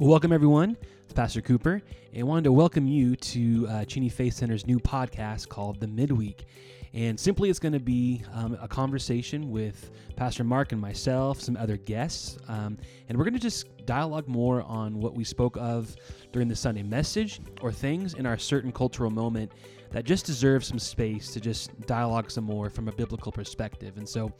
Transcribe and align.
Welcome, 0.00 0.32
everyone. 0.32 0.78
It's 1.04 1.12
Pastor 1.12 1.42
Cooper, 1.42 1.82
and 2.14 2.20
I 2.20 2.22
wanted 2.22 2.44
to 2.44 2.52
welcome 2.52 2.86
you 2.86 3.16
to 3.16 3.68
uh, 3.68 3.84
Cheney 3.84 4.08
Faith 4.08 4.32
Center's 4.32 4.66
new 4.66 4.78
podcast 4.78 5.50
called 5.50 5.78
The 5.78 5.88
Midweek. 5.88 6.46
And 6.94 7.20
simply, 7.20 7.50
it's 7.50 7.58
going 7.58 7.74
to 7.74 7.80
be 7.80 8.22
um, 8.32 8.56
a 8.62 8.66
conversation 8.66 9.50
with 9.50 9.90
Pastor 10.16 10.42
Mark 10.42 10.72
and 10.72 10.80
myself, 10.80 11.42
some 11.42 11.54
other 11.54 11.76
guests. 11.76 12.38
Um, 12.48 12.78
and 13.10 13.18
we're 13.18 13.24
going 13.24 13.34
to 13.34 13.40
just 13.40 13.66
dialogue 13.90 14.28
more 14.28 14.62
on 14.62 15.00
what 15.00 15.16
we 15.16 15.24
spoke 15.24 15.56
of 15.56 15.96
during 16.30 16.46
the 16.46 16.54
Sunday 16.54 16.84
message 16.84 17.40
or 17.60 17.72
things 17.72 18.14
in 18.14 18.24
our 18.24 18.38
certain 18.38 18.70
cultural 18.70 19.10
moment 19.10 19.50
that 19.90 20.04
just 20.04 20.24
deserve 20.24 20.64
some 20.64 20.78
space 20.78 21.32
to 21.32 21.40
just 21.40 21.68
dialogue 21.88 22.30
some 22.30 22.44
more 22.44 22.70
from 22.70 22.86
a 22.86 22.92
biblical 22.92 23.32
perspective. 23.32 23.96
And 23.96 24.08
so 24.08 24.32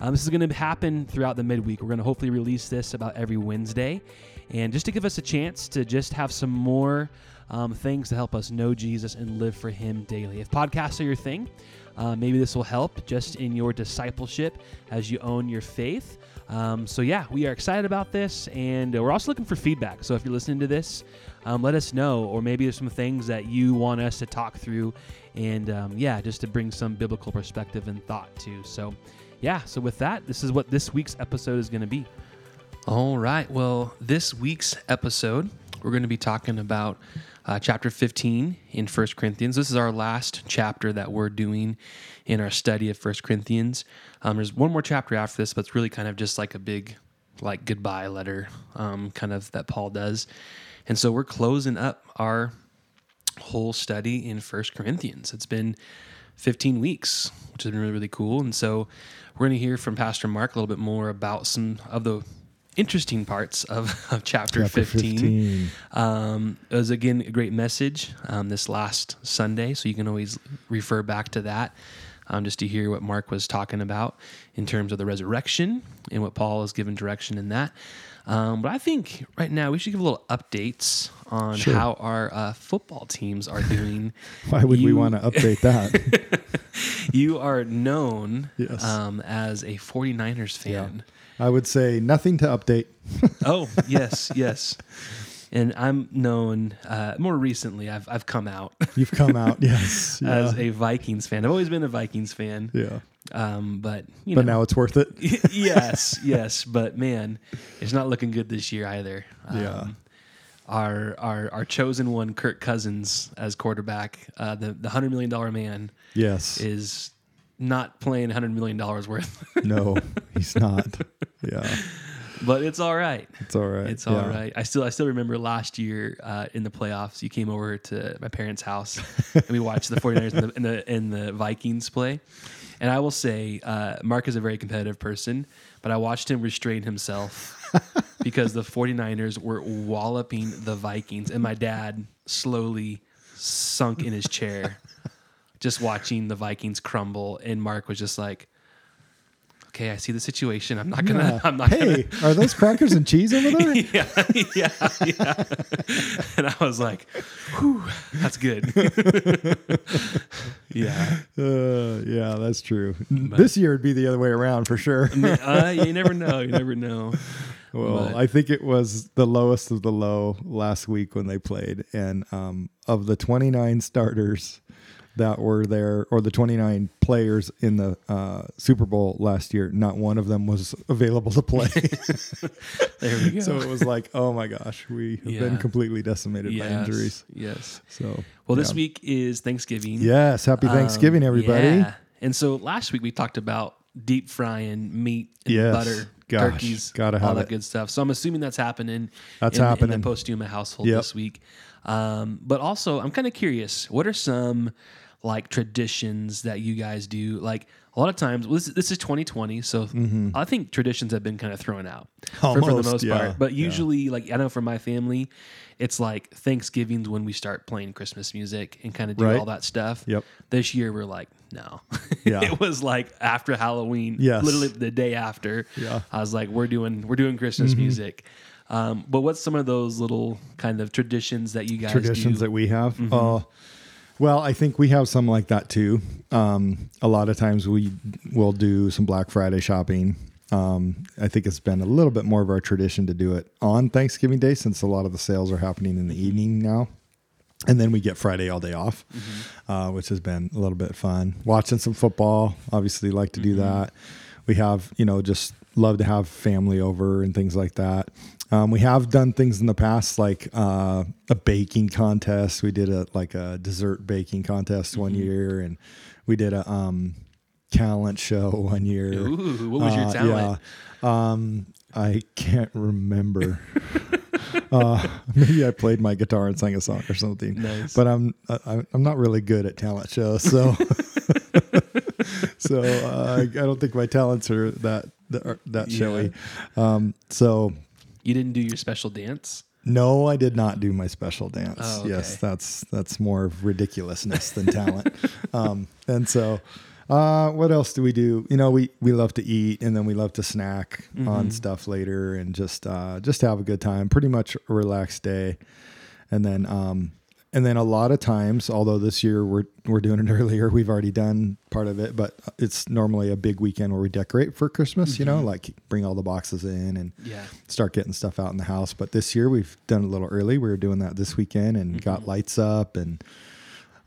um, 0.00 0.12
this 0.12 0.22
is 0.24 0.28
going 0.28 0.46
to 0.46 0.54
happen 0.54 1.06
throughout 1.06 1.36
the 1.36 1.42
midweek. 1.42 1.80
We're 1.80 1.88
going 1.88 1.96
to 1.96 2.04
hopefully 2.04 2.28
release 2.28 2.68
this 2.68 2.92
about 2.92 3.16
every 3.16 3.38
Wednesday. 3.38 4.02
And 4.50 4.74
just 4.74 4.84
to 4.84 4.92
give 4.92 5.06
us 5.06 5.16
a 5.16 5.22
chance 5.22 5.68
to 5.68 5.86
just 5.86 6.12
have 6.12 6.30
some 6.30 6.50
more 6.50 7.08
um, 7.48 7.72
things 7.72 8.10
to 8.10 8.14
help 8.14 8.34
us 8.34 8.50
know 8.50 8.74
Jesus 8.74 9.14
and 9.14 9.38
live 9.38 9.56
for 9.56 9.70
Him 9.70 10.04
daily. 10.04 10.42
If 10.42 10.50
podcasts 10.50 11.00
are 11.00 11.04
your 11.04 11.16
thing, 11.16 11.48
uh, 11.96 12.14
maybe 12.14 12.38
this 12.38 12.54
will 12.54 12.62
help 12.62 13.06
just 13.06 13.36
in 13.36 13.56
your 13.56 13.72
discipleship 13.72 14.58
as 14.90 15.10
you 15.10 15.18
own 15.20 15.48
your 15.48 15.62
faith. 15.62 16.18
Um, 16.48 16.86
so, 16.86 17.02
yeah, 17.02 17.26
we 17.30 17.46
are 17.46 17.52
excited 17.52 17.84
about 17.84 18.10
this, 18.10 18.48
and 18.48 18.96
uh, 18.96 19.02
we're 19.02 19.12
also 19.12 19.30
looking 19.30 19.44
for 19.44 19.56
feedback. 19.56 20.02
So, 20.02 20.14
if 20.14 20.24
you're 20.24 20.32
listening 20.32 20.58
to 20.60 20.66
this, 20.66 21.04
um, 21.44 21.62
let 21.62 21.74
us 21.74 21.92
know, 21.92 22.24
or 22.24 22.40
maybe 22.40 22.64
there's 22.64 22.76
some 22.76 22.88
things 22.88 23.26
that 23.26 23.46
you 23.46 23.74
want 23.74 24.00
us 24.00 24.18
to 24.20 24.26
talk 24.26 24.56
through, 24.56 24.94
and 25.34 25.68
um, 25.68 25.92
yeah, 25.96 26.20
just 26.20 26.40
to 26.40 26.46
bring 26.46 26.70
some 26.70 26.94
biblical 26.94 27.32
perspective 27.32 27.88
and 27.88 28.04
thought 28.06 28.34
to. 28.36 28.62
So, 28.64 28.94
yeah, 29.40 29.60
so 29.64 29.80
with 29.80 29.98
that, 29.98 30.26
this 30.26 30.42
is 30.42 30.50
what 30.50 30.68
this 30.68 30.94
week's 30.94 31.16
episode 31.20 31.58
is 31.58 31.68
going 31.68 31.82
to 31.82 31.86
be. 31.86 32.06
All 32.86 33.18
right, 33.18 33.50
well, 33.50 33.94
this 34.00 34.32
week's 34.32 34.74
episode, 34.88 35.50
we're 35.82 35.90
going 35.90 36.02
to 36.02 36.08
be 36.08 36.16
talking 36.16 36.58
about 36.58 36.98
uh, 37.48 37.58
chapter 37.58 37.88
15 37.88 38.56
in 38.72 38.86
First 38.86 39.16
Corinthians. 39.16 39.56
This 39.56 39.70
is 39.70 39.76
our 39.76 39.90
last 39.90 40.42
chapter 40.46 40.92
that 40.92 41.10
we're 41.10 41.30
doing 41.30 41.78
in 42.26 42.42
our 42.42 42.50
study 42.50 42.90
of 42.90 42.98
First 42.98 43.22
Corinthians. 43.22 43.86
Um, 44.20 44.36
there's 44.36 44.52
one 44.52 44.70
more 44.70 44.82
chapter 44.82 45.14
after 45.14 45.38
this, 45.38 45.54
but 45.54 45.64
it's 45.64 45.74
really 45.74 45.88
kind 45.88 46.08
of 46.08 46.16
just 46.16 46.36
like 46.36 46.54
a 46.54 46.58
big, 46.58 46.96
like 47.40 47.64
goodbye 47.64 48.08
letter, 48.08 48.48
um, 48.74 49.10
kind 49.12 49.32
of 49.32 49.50
that 49.52 49.66
Paul 49.66 49.88
does. 49.88 50.26
And 50.86 50.98
so 50.98 51.10
we're 51.10 51.24
closing 51.24 51.78
up 51.78 52.04
our 52.16 52.52
whole 53.40 53.72
study 53.72 54.28
in 54.28 54.40
First 54.40 54.74
Corinthians. 54.74 55.32
It's 55.32 55.46
been 55.46 55.74
15 56.36 56.80
weeks, 56.80 57.32
which 57.54 57.62
has 57.62 57.72
been 57.72 57.80
really, 57.80 57.92
really 57.92 58.08
cool. 58.08 58.40
And 58.40 58.54
so 58.54 58.88
we're 59.38 59.48
going 59.48 59.58
to 59.58 59.64
hear 59.64 59.78
from 59.78 59.96
Pastor 59.96 60.28
Mark 60.28 60.54
a 60.54 60.58
little 60.58 60.66
bit 60.66 60.78
more 60.78 61.08
about 61.08 61.46
some 61.46 61.78
of 61.88 62.04
the 62.04 62.20
interesting 62.78 63.24
parts 63.26 63.64
of, 63.64 64.06
of 64.10 64.24
chapter, 64.24 64.62
Chapter 64.62 64.84
15. 64.84 65.18
15. 65.18 65.68
Um, 65.92 66.56
it 66.70 66.74
was 66.76 66.90
again 66.90 67.20
a 67.26 67.30
great 67.30 67.52
message 67.52 68.12
um, 68.28 68.48
this 68.48 68.68
last 68.68 69.16
Sunday, 69.22 69.74
so 69.74 69.88
you 69.88 69.94
can 69.94 70.08
always 70.08 70.38
refer 70.70 71.02
back 71.02 71.28
to 71.30 71.42
that 71.42 71.74
um, 72.28 72.44
just 72.44 72.58
to 72.60 72.66
hear 72.66 72.90
what 72.90 73.02
Mark 73.02 73.30
was 73.30 73.46
talking 73.46 73.80
about 73.80 74.16
in 74.54 74.64
terms 74.64 74.92
of 74.92 74.98
the 74.98 75.04
resurrection 75.06 75.82
and 76.10 76.22
what 76.22 76.34
Paul 76.34 76.62
has 76.62 76.72
given 76.72 76.94
direction 76.94 77.36
in 77.36 77.48
that. 77.50 77.72
Um, 78.26 78.60
but 78.62 78.70
I 78.70 78.76
think 78.78 79.24
right 79.38 79.50
now 79.50 79.70
we 79.70 79.78
should 79.78 79.90
give 79.92 80.00
a 80.00 80.02
little 80.02 80.24
updates 80.28 81.08
on 81.30 81.56
Sure. 81.56 81.72
how 81.74 81.94
our 81.94 82.32
uh, 82.32 82.52
football 82.52 83.06
teams 83.06 83.48
are 83.48 83.62
doing. 83.76 84.12
Why 84.50 84.64
would 84.64 84.82
we 84.82 84.92
want 84.92 85.14
to 85.14 85.20
update 85.20 85.60
that? 85.62 86.40
you 87.12 87.38
are 87.38 87.64
known 87.64 88.50
Yes. 88.58 88.84
um, 88.84 89.20
as 89.22 89.62
a 89.64 89.76
49ers 89.76 90.56
fan. 90.58 91.04
I 91.38 91.48
would 91.48 91.66
say 91.66 92.00
nothing 92.00 92.38
to 92.38 92.46
update. 92.46 92.86
Oh, 93.46 93.68
yes, 93.88 94.30
yes. 94.34 94.76
And 95.50 95.72
I'm 95.76 96.08
known 96.12 96.74
uh, 96.86 97.14
more 97.18 97.36
recently. 97.36 97.88
I've 97.88 98.06
I've 98.08 98.26
come 98.26 98.46
out 98.46 98.74
You've 98.96 99.10
come 99.10 99.34
out, 99.36 99.58
yes. 99.62 100.20
Yeah. 100.22 100.34
as 100.34 100.58
a 100.58 100.68
Vikings 100.70 101.26
fan. 101.26 101.44
I've 101.46 101.50
always 101.50 101.70
been 101.70 101.82
a 101.82 101.88
Vikings 101.88 102.32
fan. 102.34 102.70
yeah. 102.74 103.00
Um, 103.32 103.80
but 103.80 104.04
you 104.26 104.34
But 104.36 104.44
know, 104.44 104.52
now 104.54 104.62
it's 104.62 104.76
worth 104.76 104.96
it. 104.98 105.08
yes, 105.52 106.18
yes. 106.22 106.64
But 106.64 106.98
man, 106.98 107.38
it's 107.80 107.92
not 107.94 108.08
looking 108.08 108.30
good 108.30 108.48
this 108.50 108.72
year 108.72 108.86
either. 108.86 109.24
Um, 109.46 109.56
Yeah. 109.60 109.86
Our 110.66 111.14
our 111.18 111.48
our 111.52 111.64
chosen 111.64 112.10
one, 112.12 112.34
Kirk 112.34 112.60
Cousins, 112.60 113.30
as 113.38 113.54
quarterback, 113.54 114.18
uh, 114.36 114.54
the 114.54 114.72
the 114.74 114.90
hundred 114.90 115.10
million 115.12 115.30
dollar 115.30 115.50
man, 115.50 115.90
Yes. 116.14 116.60
is 116.60 117.10
not 117.58 118.00
playing 118.00 118.30
hundred 118.30 118.52
million 118.54 118.76
dollars 118.76 119.08
worth. 119.08 119.44
no, 119.64 119.96
he's 120.34 120.54
not. 120.56 120.86
Yeah. 121.42 121.68
but 122.46 122.62
it's 122.62 122.78
all 122.78 122.94
right. 122.96 123.28
It's 123.40 123.56
all 123.56 123.66
right. 123.66 123.86
It's 123.88 124.06
all 124.06 124.14
Yeah. 124.14 124.28
right. 124.28 124.52
I 124.56 124.62
still 124.62 124.84
I 124.84 124.90
still 124.90 125.06
remember 125.06 125.36
last 125.38 125.78
year 125.78 126.18
uh, 126.22 126.46
in 126.54 126.62
the 126.62 126.70
playoffs, 126.70 127.22
you 127.22 127.28
came 127.28 127.48
over 127.48 127.76
to 127.78 128.16
my 128.20 128.28
parents' 128.28 128.62
house 128.62 129.00
and 129.34 129.48
we 129.50 129.58
watched 129.60 129.88
the 129.90 129.96
49ers 130.00 130.32
and 130.34 130.42
the, 130.42 130.52
and 130.56 130.64
the 130.64 130.88
and 130.88 131.12
the 131.12 131.32
Vikings 131.32 131.90
play. 131.90 132.20
And 132.80 132.92
I 132.92 133.00
will 133.00 133.10
say, 133.10 133.58
uh, 133.64 133.96
Mark 134.04 134.28
is 134.28 134.36
a 134.36 134.40
very 134.40 134.56
competitive 134.56 135.00
person, 135.00 135.46
but 135.82 135.90
I 135.90 135.96
watched 135.96 136.30
him 136.30 136.40
restrain 136.42 136.84
himself 136.84 137.56
because 138.22 138.52
the 138.52 138.62
49ers 138.62 139.36
were 139.36 139.60
walloping 139.60 140.52
the 140.62 140.76
Vikings, 140.76 141.32
and 141.32 141.42
my 141.42 141.54
dad 141.54 142.06
slowly 142.26 143.00
sunk 143.34 144.04
in 144.04 144.12
his 144.12 144.28
chair, 144.28 144.78
just 145.60 145.80
watching 145.80 146.28
the 146.28 146.34
Vikings 146.34 146.80
crumble. 146.80 147.38
And 147.42 147.60
Mark 147.62 147.88
was 147.88 147.98
just 147.98 148.18
like, 148.18 148.48
"Okay, 149.68 149.90
I 149.90 149.96
see 149.96 150.12
the 150.12 150.20
situation. 150.20 150.78
I'm 150.78 150.90
not 150.90 151.04
gonna. 151.04 151.34
Yeah. 151.34 151.40
I'm 151.44 151.56
not 151.56 151.70
gonna." 151.70 151.84
Hey, 151.84 152.06
are 152.22 152.34
those 152.34 152.54
crackers 152.54 152.92
and 152.92 153.06
cheese 153.06 153.32
over 153.34 153.50
there? 153.50 153.74
yeah, 153.92 154.06
yeah, 154.54 154.68
yeah. 155.04 155.34
and 156.36 156.46
I 156.48 156.54
was 156.60 156.78
like, 156.80 157.06
Whew, 157.58 157.82
that's 158.14 158.36
good. 158.36 158.72
yeah. 160.72 161.18
Uh, 161.36 162.00
yeah, 162.06 162.36
that's 162.38 162.60
true. 162.60 162.94
this 163.10 163.56
year 163.56 163.74
it'd 163.74 163.82
be 163.82 163.92
the 163.92 164.06
other 164.06 164.18
way 164.18 164.28
around 164.28 164.66
for 164.66 164.76
sure. 164.76 165.10
Uh, 165.14 165.70
you 165.70 165.92
never 165.92 166.14
know. 166.14 166.40
You 166.40 166.48
never 166.48 166.74
know. 166.74 167.12
Well, 167.72 168.06
But- 168.08 168.14
I 168.16 168.26
think 168.26 168.48
it 168.50 168.62
was 168.64 169.08
the 169.10 169.26
lowest 169.26 169.70
of 169.70 169.82
the 169.82 169.92
low 169.92 170.36
last 170.42 170.88
week 170.88 171.14
when 171.14 171.26
they 171.26 171.38
played, 171.38 171.84
and 171.92 172.24
um, 172.32 172.70
of 172.86 173.06
the 173.06 173.16
29 173.16 173.80
starters 173.82 174.60
that 175.18 175.38
were 175.38 175.64
there, 175.66 176.06
or 176.10 176.20
the 176.20 176.30
29 176.30 176.88
players 177.00 177.50
in 177.60 177.76
the 177.76 177.96
uh, 178.08 178.42
Super 178.56 178.86
Bowl 178.86 179.16
last 179.20 179.52
year, 179.54 179.70
not 179.72 179.96
one 179.96 180.18
of 180.18 180.26
them 180.26 180.46
was 180.46 180.74
available 180.88 181.30
to 181.32 181.42
play. 181.42 181.68
There 183.00 183.16
we 183.18 183.30
go. 183.30 183.40
so 183.40 183.56
it 183.60 183.68
was 183.68 183.84
like, 183.84 184.10
oh 184.14 184.32
my 184.32 184.48
gosh, 184.48 184.86
we 184.90 185.16
have 185.16 185.24
been 185.38 185.56
completely 185.58 186.02
decimated 186.02 186.58
by 186.58 186.66
injuries. 186.66 187.24
Yes. 187.32 187.80
So 187.88 188.24
Well, 188.46 188.56
this 188.56 188.74
week 188.74 188.98
is 189.02 189.40
Thanksgiving. 189.40 189.98
yes, 190.00 190.44
happy 190.44 190.66
Um, 190.66 190.74
Thanksgiving, 190.74 191.22
everybody. 191.22 191.68
yeah. 191.68 191.94
And 192.20 192.34
so 192.34 192.56
last 192.56 192.92
week 192.92 193.02
we 193.02 193.12
talked 193.12 193.36
about 193.38 193.76
deep 194.04 194.28
frying 194.28 195.02
meat 195.04 195.30
and 195.46 195.54
Yes. 195.54 195.72
butter, 195.74 196.08
Gosh, 196.28 196.52
turkeys, 196.52 196.92
gotta 196.92 197.24
all 197.24 197.34
that 197.36 197.42
it. 197.44 197.48
good 197.48 197.62
stuff. 197.64 197.88
So 197.90 198.02
I'm 198.02 198.10
assuming 198.10 198.40
that's 198.40 198.56
happening. 198.56 199.10
That's 199.40 199.58
in, 199.58 199.64
in 199.64 199.68
happening. 199.70 200.00
the 200.00 200.08
Postuma 200.10 200.46
household 200.46 200.88
Yep. 200.88 200.98
this 200.98 201.14
week. 201.14 201.40
Um, 201.84 202.40
but 202.42 202.60
also, 202.60 203.00
I'm 203.00 203.10
kind 203.12 203.26
of 203.28 203.32
curious. 203.32 203.88
What 203.90 204.06
are 204.08 204.12
some 204.12 204.72
like 205.22 205.48
traditions 205.48 206.42
that 206.42 206.60
you 206.60 206.74
guys 206.74 207.06
do? 207.06 207.38
Like 207.40 207.66
a 207.96 208.00
lot 208.00 208.08
of 208.08 208.16
times, 208.16 208.46
well, 208.46 208.54
this, 208.54 208.66
this 208.66 208.90
is 208.92 208.98
2020, 208.98 209.62
so 209.62 209.88
I 210.34 210.44
think 210.44 210.70
traditions 210.70 211.12
have 211.12 211.22
been 211.22 211.36
kind 211.38 211.52
of 211.52 211.58
thrown 211.58 211.86
out 211.86 212.08
for, 212.34 212.54
for 212.54 212.60
the 212.60 212.66
Mm-hmm. 212.82 212.90
Most 212.90 213.02
yeah, 213.04 213.18
part. 213.18 213.38
But 213.38 213.52
yeah. 213.52 213.64
usually, 213.64 214.08
like 214.10 214.30
I 214.30 214.36
know 214.36 214.48
for 214.48 214.60
my 214.60 214.78
family, 214.78 215.28
it's 215.80 215.98
like 215.98 216.30
Thanksgiving's 216.30 217.08
when 217.08 217.24
we 217.24 217.32
start 217.32 217.66
playing 217.66 217.92
Christmas 217.92 218.34
music 218.34 218.78
and 218.84 218.94
kind 218.94 219.10
of 219.10 219.16
do 219.16 219.24
Right. 219.24 219.38
all 219.38 219.46
that 219.46 219.64
stuff. 219.64 220.04
Yep. 220.06 220.24
This 220.50 220.74
year 220.74 220.92
we're 220.92 221.04
like, 221.04 221.28
no. 221.52 221.80
Yeah. 222.24 222.42
it 222.44 222.60
was 222.60 222.82
like 222.82 223.08
after 223.20 223.56
Halloween. 223.56 224.16
Yes. 224.20 224.44
Literally 224.44 224.68
the 224.68 224.90
day 224.90 225.14
after. 225.14 225.66
Yeah. 225.76 225.88
Mm-hmm. 225.88 226.16
I 226.16 226.20
was 226.20 226.32
like, 226.34 226.48
we're 226.50 226.66
doing 226.66 227.06
we're 227.08 227.16
doing 227.16 227.36
Christmas 227.38 227.74
music. 227.74 228.24
Um, 228.70 229.04
but 229.08 229.22
what's 229.22 229.40
some 229.40 229.54
of 229.54 229.64
those 229.66 229.98
little 229.98 230.38
kind 230.58 230.80
of 230.82 230.92
traditions 230.92 231.54
that 231.54 231.70
you 231.70 231.78
guys 231.78 231.90
traditions 231.92 232.34
do? 232.38 232.44
that 232.44 232.50
we 232.52 232.66
have. 232.68 232.96
Mm-hmm. 232.98 233.14
Uh, 233.14 233.40
well, 234.18 234.38
I 234.40 234.52
think 234.52 234.78
we 234.78 234.88
have 234.88 235.08
some 235.08 235.26
like 235.26 235.48
that 235.48 235.68
too. 235.68 236.00
Um, 236.30 236.90
a 237.02 237.08
lot 237.08 237.28
of 237.28 237.36
times 237.36 237.68
we 237.68 237.92
will 238.32 238.52
do 238.52 238.90
some 238.90 239.04
Black 239.06 239.30
Friday 239.30 239.60
shopping. 239.60 240.16
Um, 240.50 241.04
I 241.20 241.28
think 241.28 241.46
it's 241.46 241.60
been 241.60 241.80
a 241.80 241.86
little 241.86 242.10
bit 242.10 242.24
more 242.24 242.40
of 242.40 242.50
our 242.50 242.60
tradition 242.60 243.06
to 243.06 243.14
do 243.14 243.34
it 243.34 243.50
on 243.60 243.90
Thanksgiving 243.90 244.38
Day 244.38 244.54
since 244.54 244.82
a 244.82 244.86
lot 244.86 245.04
of 245.06 245.12
the 245.12 245.18
sales 245.18 245.52
are 245.52 245.58
happening 245.58 245.98
in 245.98 246.08
the 246.08 246.20
evening 246.20 246.60
now. 246.60 246.88
And 247.66 247.80
then 247.80 247.90
we 247.90 248.00
get 248.00 248.16
Friday 248.16 248.48
all 248.48 248.60
day 248.60 248.72
off, 248.72 249.04
uh, 249.68 249.90
which 249.90 250.08
has 250.10 250.20
been 250.20 250.48
a 250.54 250.58
little 250.58 250.76
bit 250.76 250.94
fun. 250.94 251.34
Watching 251.44 251.78
some 251.78 251.92
football, 251.92 252.54
obviously 252.72 253.10
like 253.10 253.32
to 253.32 253.40
do 253.40 253.56
that. 253.56 253.92
We 254.46 254.54
have, 254.54 254.92
you 254.96 255.04
know, 255.04 255.20
just 255.22 255.54
love 255.74 255.98
to 255.98 256.04
have 256.04 256.28
family 256.28 256.80
over 256.80 257.22
and 257.22 257.34
things 257.34 257.54
like 257.56 257.74
that. 257.74 258.10
Um, 258.50 258.70
we 258.70 258.80
have 258.80 259.10
done 259.10 259.32
things 259.34 259.60
in 259.60 259.66
the 259.66 259.74
past 259.74 260.18
like 260.18 260.48
uh, 260.54 261.04
a 261.28 261.34
baking 261.34 261.90
contest. 261.90 262.62
We 262.62 262.72
did 262.72 262.88
a 262.88 263.06
like 263.12 263.34
a 263.34 263.58
dessert 263.58 264.06
baking 264.06 264.44
contest 264.44 264.96
one 264.96 265.14
year, 265.14 265.60
and 265.60 265.76
we 266.26 266.34
did 266.36 266.54
a 266.54 266.68
um, 266.70 267.14
talent 267.70 268.18
show 268.18 268.50
one 268.54 268.86
year. 268.86 269.12
Ooh, 269.12 269.68
what 269.68 269.80
was 269.82 269.94
your 269.94 270.04
Uh, 270.06 270.12
talent? 270.12 270.60
Yeah. 271.02 271.30
Um, 271.32 271.66
I 271.94 272.22
can't 272.36 272.70
remember. 272.74 273.60
uh, 274.72 275.06
maybe 275.34 275.66
I 275.66 275.70
played 275.70 276.00
my 276.00 276.14
guitar 276.14 276.46
and 276.46 276.58
sang 276.58 276.74
a 276.74 276.80
song 276.80 277.02
or 277.10 277.14
something. 277.14 277.60
Nice. 277.60 277.94
But 277.94 278.06
I'm 278.06 278.34
I, 278.48 278.82
I'm 278.94 279.02
not 279.02 279.18
really 279.18 279.40
good 279.42 279.66
at 279.66 279.76
talent 279.76 280.08
shows, 280.10 280.42
so 280.42 280.74
so 282.58 282.82
uh, 282.82 283.40
I 283.42 283.46
don't 283.46 283.78
think 283.80 283.94
my 283.94 284.06
talents 284.06 284.50
are 284.50 284.70
that 284.70 285.06
that, 285.30 285.46
are 285.46 285.58
that 285.66 285.90
showy. 285.90 286.32
Um, 286.76 287.14
so 287.30 287.72
You 288.22 288.34
didn't 288.34 288.52
do 288.52 288.60
your 288.60 288.76
special 288.76 289.10
dance? 289.10 289.64
no, 289.84 290.26
I 290.26 290.36
did 290.36 290.54
not 290.56 290.80
do 290.80 290.92
my 290.92 291.06
special 291.06 291.48
dance. 291.48 291.78
Oh, 291.80 292.00
okay. 292.00 292.10
Yes, 292.10 292.36
that's 292.36 292.84
that's 292.92 293.18
more 293.18 293.50
ridiculousness 293.62 294.50
than 294.50 294.66
talent. 294.66 295.14
um, 295.54 295.86
and 296.06 296.28
so, 296.28 296.60
uh, 297.08 297.50
what 297.52 297.70
else 297.72 297.94
do 297.94 298.02
we 298.02 298.12
do? 298.12 298.46
You 298.50 298.56
know, 298.58 298.70
we 298.70 298.90
we 299.00 299.12
love 299.12 299.32
to 299.34 299.42
eat, 299.44 299.82
and 299.82 299.96
then 299.96 300.04
we 300.04 300.12
love 300.14 300.32
to 300.34 300.42
snack 300.42 301.08
Mm-hmm. 301.14 301.28
on 301.28 301.50
stuff 301.50 301.88
later, 301.88 302.34
and 302.34 302.54
just 302.54 302.86
uh, 302.86 303.20
just 303.20 303.40
have 303.40 303.60
a 303.60 303.62
good 303.62 303.80
time. 303.80 304.08
Pretty 304.10 304.28
much 304.28 304.56
a 304.68 304.72
relaxed 304.74 305.22
day, 305.22 305.56
and 306.30 306.44
then 306.44 306.66
um, 306.66 307.12
and 307.58 307.66
then 307.66 307.76
a 307.76 307.82
lot 307.82 308.12
of 308.12 308.20
times, 308.20 308.70
although 308.70 308.98
this 308.98 309.24
year 309.24 309.44
we're 309.44 309.64
we're 309.84 310.00
doing 310.00 310.20
it 310.20 310.30
earlier, 310.30 310.68
we've 310.68 310.88
already 310.88 311.10
done 311.10 311.56
part 311.72 311.88
of 311.88 311.98
it, 311.98 312.14
but 312.14 312.38
it's 312.56 312.88
normally 312.88 313.32
a 313.32 313.36
big 313.36 313.58
weekend 313.58 313.92
where 313.92 314.00
we 314.00 314.08
decorate 314.08 314.54
for 314.54 314.68
Christmas. 314.68 315.18
You 315.18 315.24
know, 315.24 315.38
mm-hmm. 315.38 315.46
like 315.46 315.70
bring 315.88 316.04
all 316.04 316.14
the 316.14 316.22
boxes 316.22 316.64
in 316.64 316.96
and 316.96 317.12
Yeah. 317.24 317.42
start 317.66 317.94
getting 317.94 318.12
stuff 318.12 318.38
out 318.38 318.52
in 318.52 318.58
the 318.58 318.64
house. 318.64 318.94
But 318.94 319.10
this 319.10 319.34
year 319.34 319.50
we've 319.50 319.76
done 319.88 320.04
it 320.04 320.06
a 320.06 320.08
little 320.08 320.28
early. 320.28 320.56
We 320.56 320.68
were 320.68 320.76
doing 320.76 321.00
that 321.00 321.16
this 321.16 321.36
weekend 321.36 321.76
and 321.76 321.96
mm-hmm. 321.96 322.08
got 322.08 322.28
lights 322.28 322.60
up 322.60 322.96
and 322.96 323.24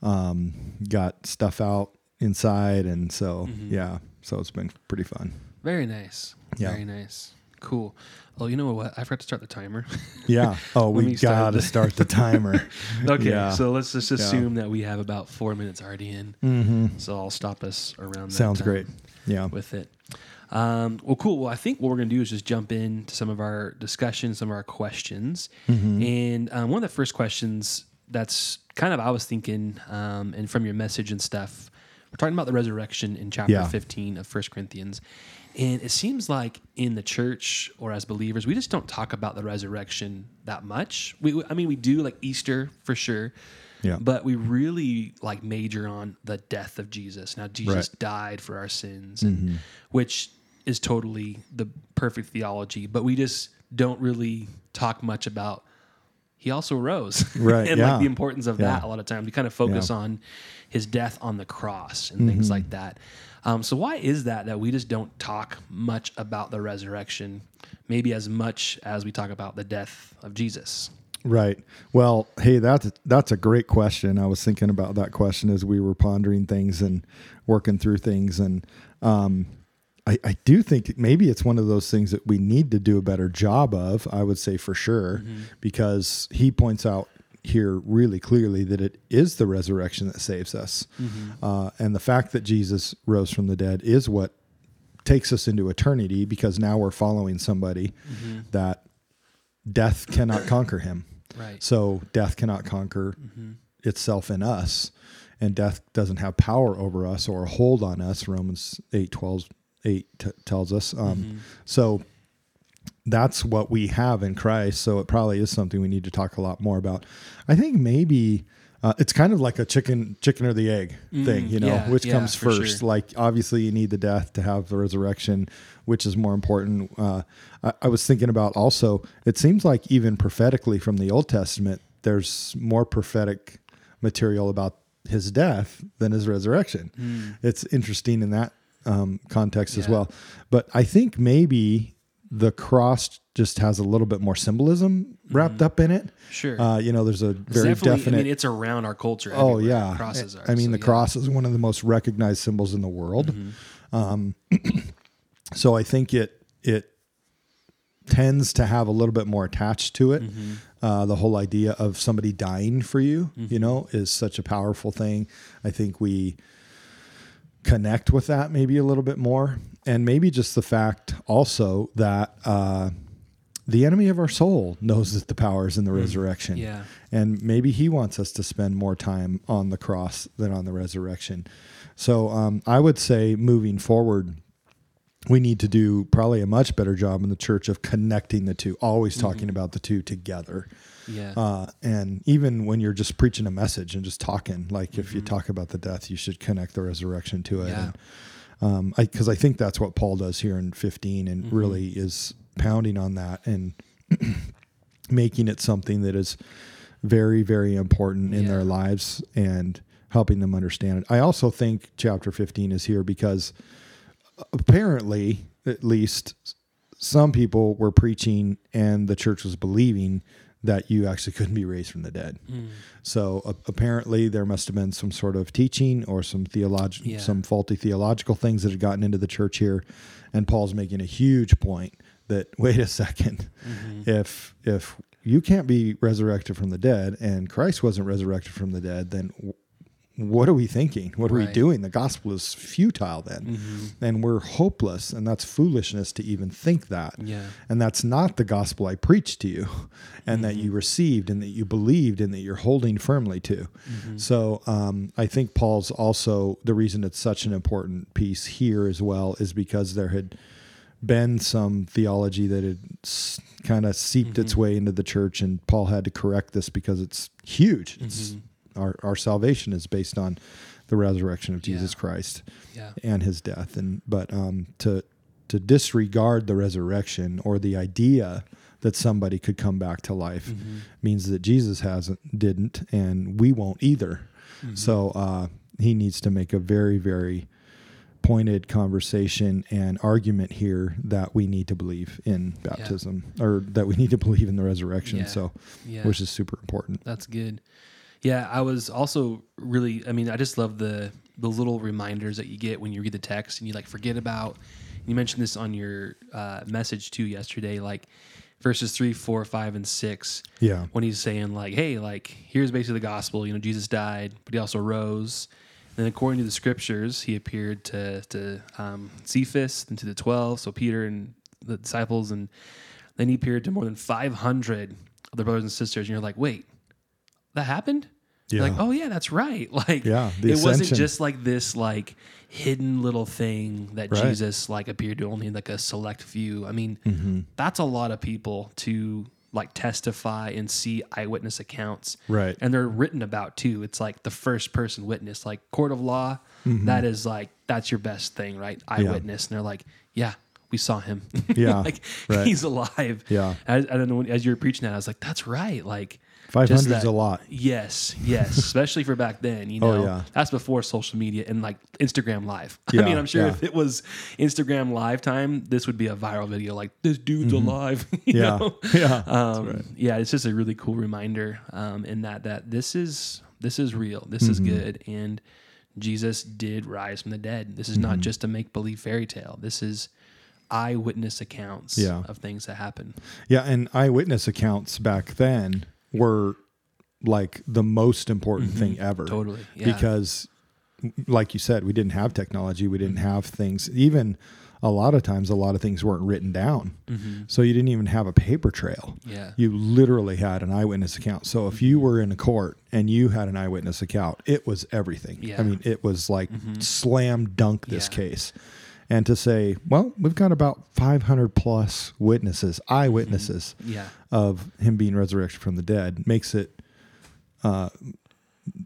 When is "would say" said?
84.24-84.58, 182.80-183.36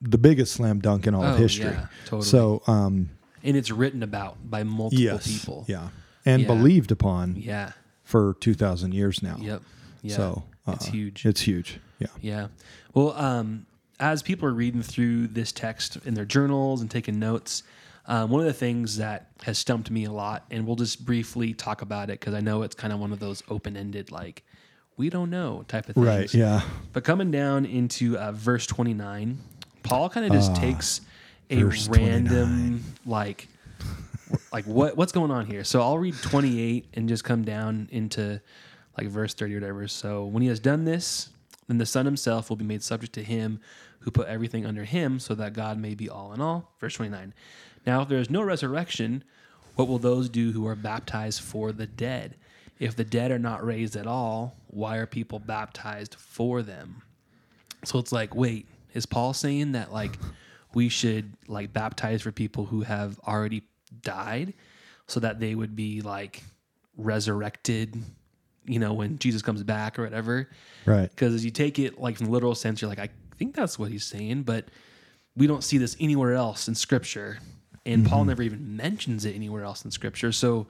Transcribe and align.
the 0.01 0.17
biggest 0.17 0.53
slam 0.53 0.79
dunk 0.79 1.05
in 1.05 1.13
all 1.13 1.23
Oh, 1.23 1.33
of 1.33 1.37
history. 1.37 1.65
yeah, 1.65 1.87
totally. 2.05 2.23
So, 2.23 2.63
um, 2.65 3.11
and 3.43 3.55
it's 3.55 3.69
written 3.69 4.01
about 4.01 4.37
by 4.49 4.63
multiple 4.63 5.03
yes, 5.03 5.27
people. 5.27 5.63
yeah, 5.67 5.89
and 6.25 6.41
Yeah. 6.41 6.47
believed 6.47 6.91
upon 6.91 7.35
Yeah. 7.35 7.73
for 8.03 8.35
2,000 8.39 8.93
years 8.95 9.21
now. 9.21 9.37
Yep. 9.39 9.61
Yeah. 10.01 10.15
So 10.15 10.43
it's 10.67 10.87
uh, 10.87 10.91
huge. 10.91 11.25
It's 11.27 11.41
huge. 11.41 11.79
Yeah. 11.99 12.07
yeah. 12.19 12.47
Well, 12.95 13.13
um, 13.13 13.67
as 13.99 14.23
people 14.23 14.49
are 14.49 14.53
reading 14.53 14.81
through 14.81 15.27
this 15.27 15.51
text 15.51 15.97
in 16.03 16.15
their 16.15 16.25
journals 16.25 16.81
and 16.81 16.89
taking 16.89 17.19
notes, 17.19 17.61
um, 18.07 18.29
one 18.29 18.41
of 18.41 18.47
the 18.47 18.53
things 18.53 18.97
that 18.97 19.31
has 19.43 19.57
stumped 19.57 19.89
me 19.89 20.05
a 20.05 20.11
lot, 20.11 20.45
and 20.51 20.65
we'll 20.65 20.75
just 20.75 21.05
briefly 21.05 21.53
talk 21.53 21.81
about 21.81 22.09
it 22.09 22.19
because 22.19 22.33
I 22.33 22.39
know 22.39 22.61
it's 22.61 22.75
kind 22.75 22.93
of 22.93 22.99
one 22.99 23.11
of 23.11 23.19
those 23.19 23.41
open-ended, 23.49 24.11
like 24.11 24.43
we 24.97 25.09
don't 25.09 25.29
know 25.29 25.65
type 25.67 25.89
of 25.89 25.95
things. 25.95 26.07
Right. 26.07 26.33
Yeah. 26.33 26.61
But 26.93 27.03
coming 27.03 27.31
down 27.31 27.65
into 27.65 28.17
uh, 28.17 28.31
verse 28.31 28.65
29, 28.67 29.37
Paul 29.83 30.09
kind 30.09 30.25
of 30.25 30.31
just 30.31 30.51
Ah, 30.51 30.55
takes 30.55 31.01
a 31.49 31.63
random 31.63 32.83
like 33.05 33.47
like 34.51 34.65
what 34.65 34.97
what's 34.97 35.11
going 35.11 35.31
on 35.31 35.45
here. 35.45 35.63
So 35.63 35.81
I'll 35.81 35.97
read 35.97 36.15
28 36.21 36.85
and 36.93 37.09
just 37.09 37.23
come 37.23 37.43
down 37.43 37.87
into 37.91 38.41
like 38.97 39.07
verse 39.07 39.33
30 39.33 39.55
or 39.55 39.59
whatever. 39.59 39.87
So 39.87 40.25
when 40.25 40.41
he 40.41 40.49
has 40.49 40.59
done 40.59 40.85
this, 40.85 41.29
then 41.67 41.77
the 41.77 41.85
Son 41.85 42.05
himself 42.05 42.49
will 42.49 42.57
be 42.57 42.65
made 42.65 42.83
subject 42.83 43.13
to 43.13 43.23
him 43.23 43.59
who 43.99 44.11
put 44.11 44.27
everything 44.27 44.65
under 44.65 44.83
him, 44.83 45.19
so 45.19 45.33
that 45.33 45.53
God 45.53 45.79
may 45.79 45.95
be 45.95 46.07
all 46.09 46.31
in 46.33 46.39
all. 46.39 46.73
Verse 46.79 46.93
29. 46.93 47.33
Now, 47.85 48.01
if 48.01 48.09
there 48.09 48.19
is 48.19 48.29
no 48.29 48.41
resurrection, 48.41 49.23
what 49.75 49.87
will 49.87 49.99
those 49.99 50.29
do 50.29 50.51
who 50.51 50.65
are 50.67 50.75
baptized 50.75 51.41
for 51.41 51.71
the 51.71 51.85
dead? 51.85 52.35
If 52.79 52.95
the 52.95 53.03
dead 53.03 53.31
are 53.31 53.39
not 53.39 53.65
raised 53.65 53.95
at 53.95 54.07
all, 54.07 54.57
why 54.67 54.97
are 54.97 55.05
people 55.05 55.39
baptized 55.39 56.15
for 56.15 56.61
them? 56.61 57.01
So 57.83 57.99
it's 57.99 58.11
like, 58.11 58.35
wait, 58.35 58.67
is 58.93 59.05
Paul 59.05 59.33
saying 59.33 59.73
that 59.73 59.93
like 59.93 60.17
we 60.73 60.89
should 60.89 61.33
like 61.47 61.71
baptize 61.71 62.21
for 62.21 62.31
people 62.31 62.65
who 62.65 62.81
have 62.81 63.19
already 63.27 63.63
died 64.01 64.53
so 65.07 65.19
that 65.19 65.39
they 65.39 65.55
would 65.55 65.75
be 65.75 66.01
like 66.01 66.43
resurrected, 66.97 68.01
you 68.65 68.79
know, 68.79 68.93
when 68.93 69.19
Jesus 69.19 69.41
comes 69.41 69.63
back 69.63 69.99
or 69.99 70.03
whatever? 70.03 70.49
Right. 70.85 71.09
Because 71.09 71.33
as 71.33 71.45
you 71.45 71.51
take 71.51 71.79
it 71.79 71.99
like 71.99 72.17
from 72.17 72.27
the 72.27 72.31
literal 72.31 72.55
sense, 72.55 72.81
you're 72.81 72.89
like, 72.89 72.99
I 72.99 73.09
think 73.37 73.55
that's 73.55 73.77
what 73.77 73.91
he's 73.91 74.05
saying, 74.05 74.43
but 74.43 74.65
we 75.37 75.47
don't 75.47 75.63
see 75.63 75.77
this 75.77 75.95
anywhere 75.99 76.33
else 76.33 76.67
in 76.67 76.75
scripture. 76.75 77.39
And 77.85 78.05
Paul 78.05 78.25
never 78.25 78.41
even 78.41 78.75
mentions 78.75 79.25
it 79.25 79.35
anywhere 79.35 79.63
else 79.63 79.85
in 79.85 79.91
scripture. 79.91 80.31
So 80.31 80.67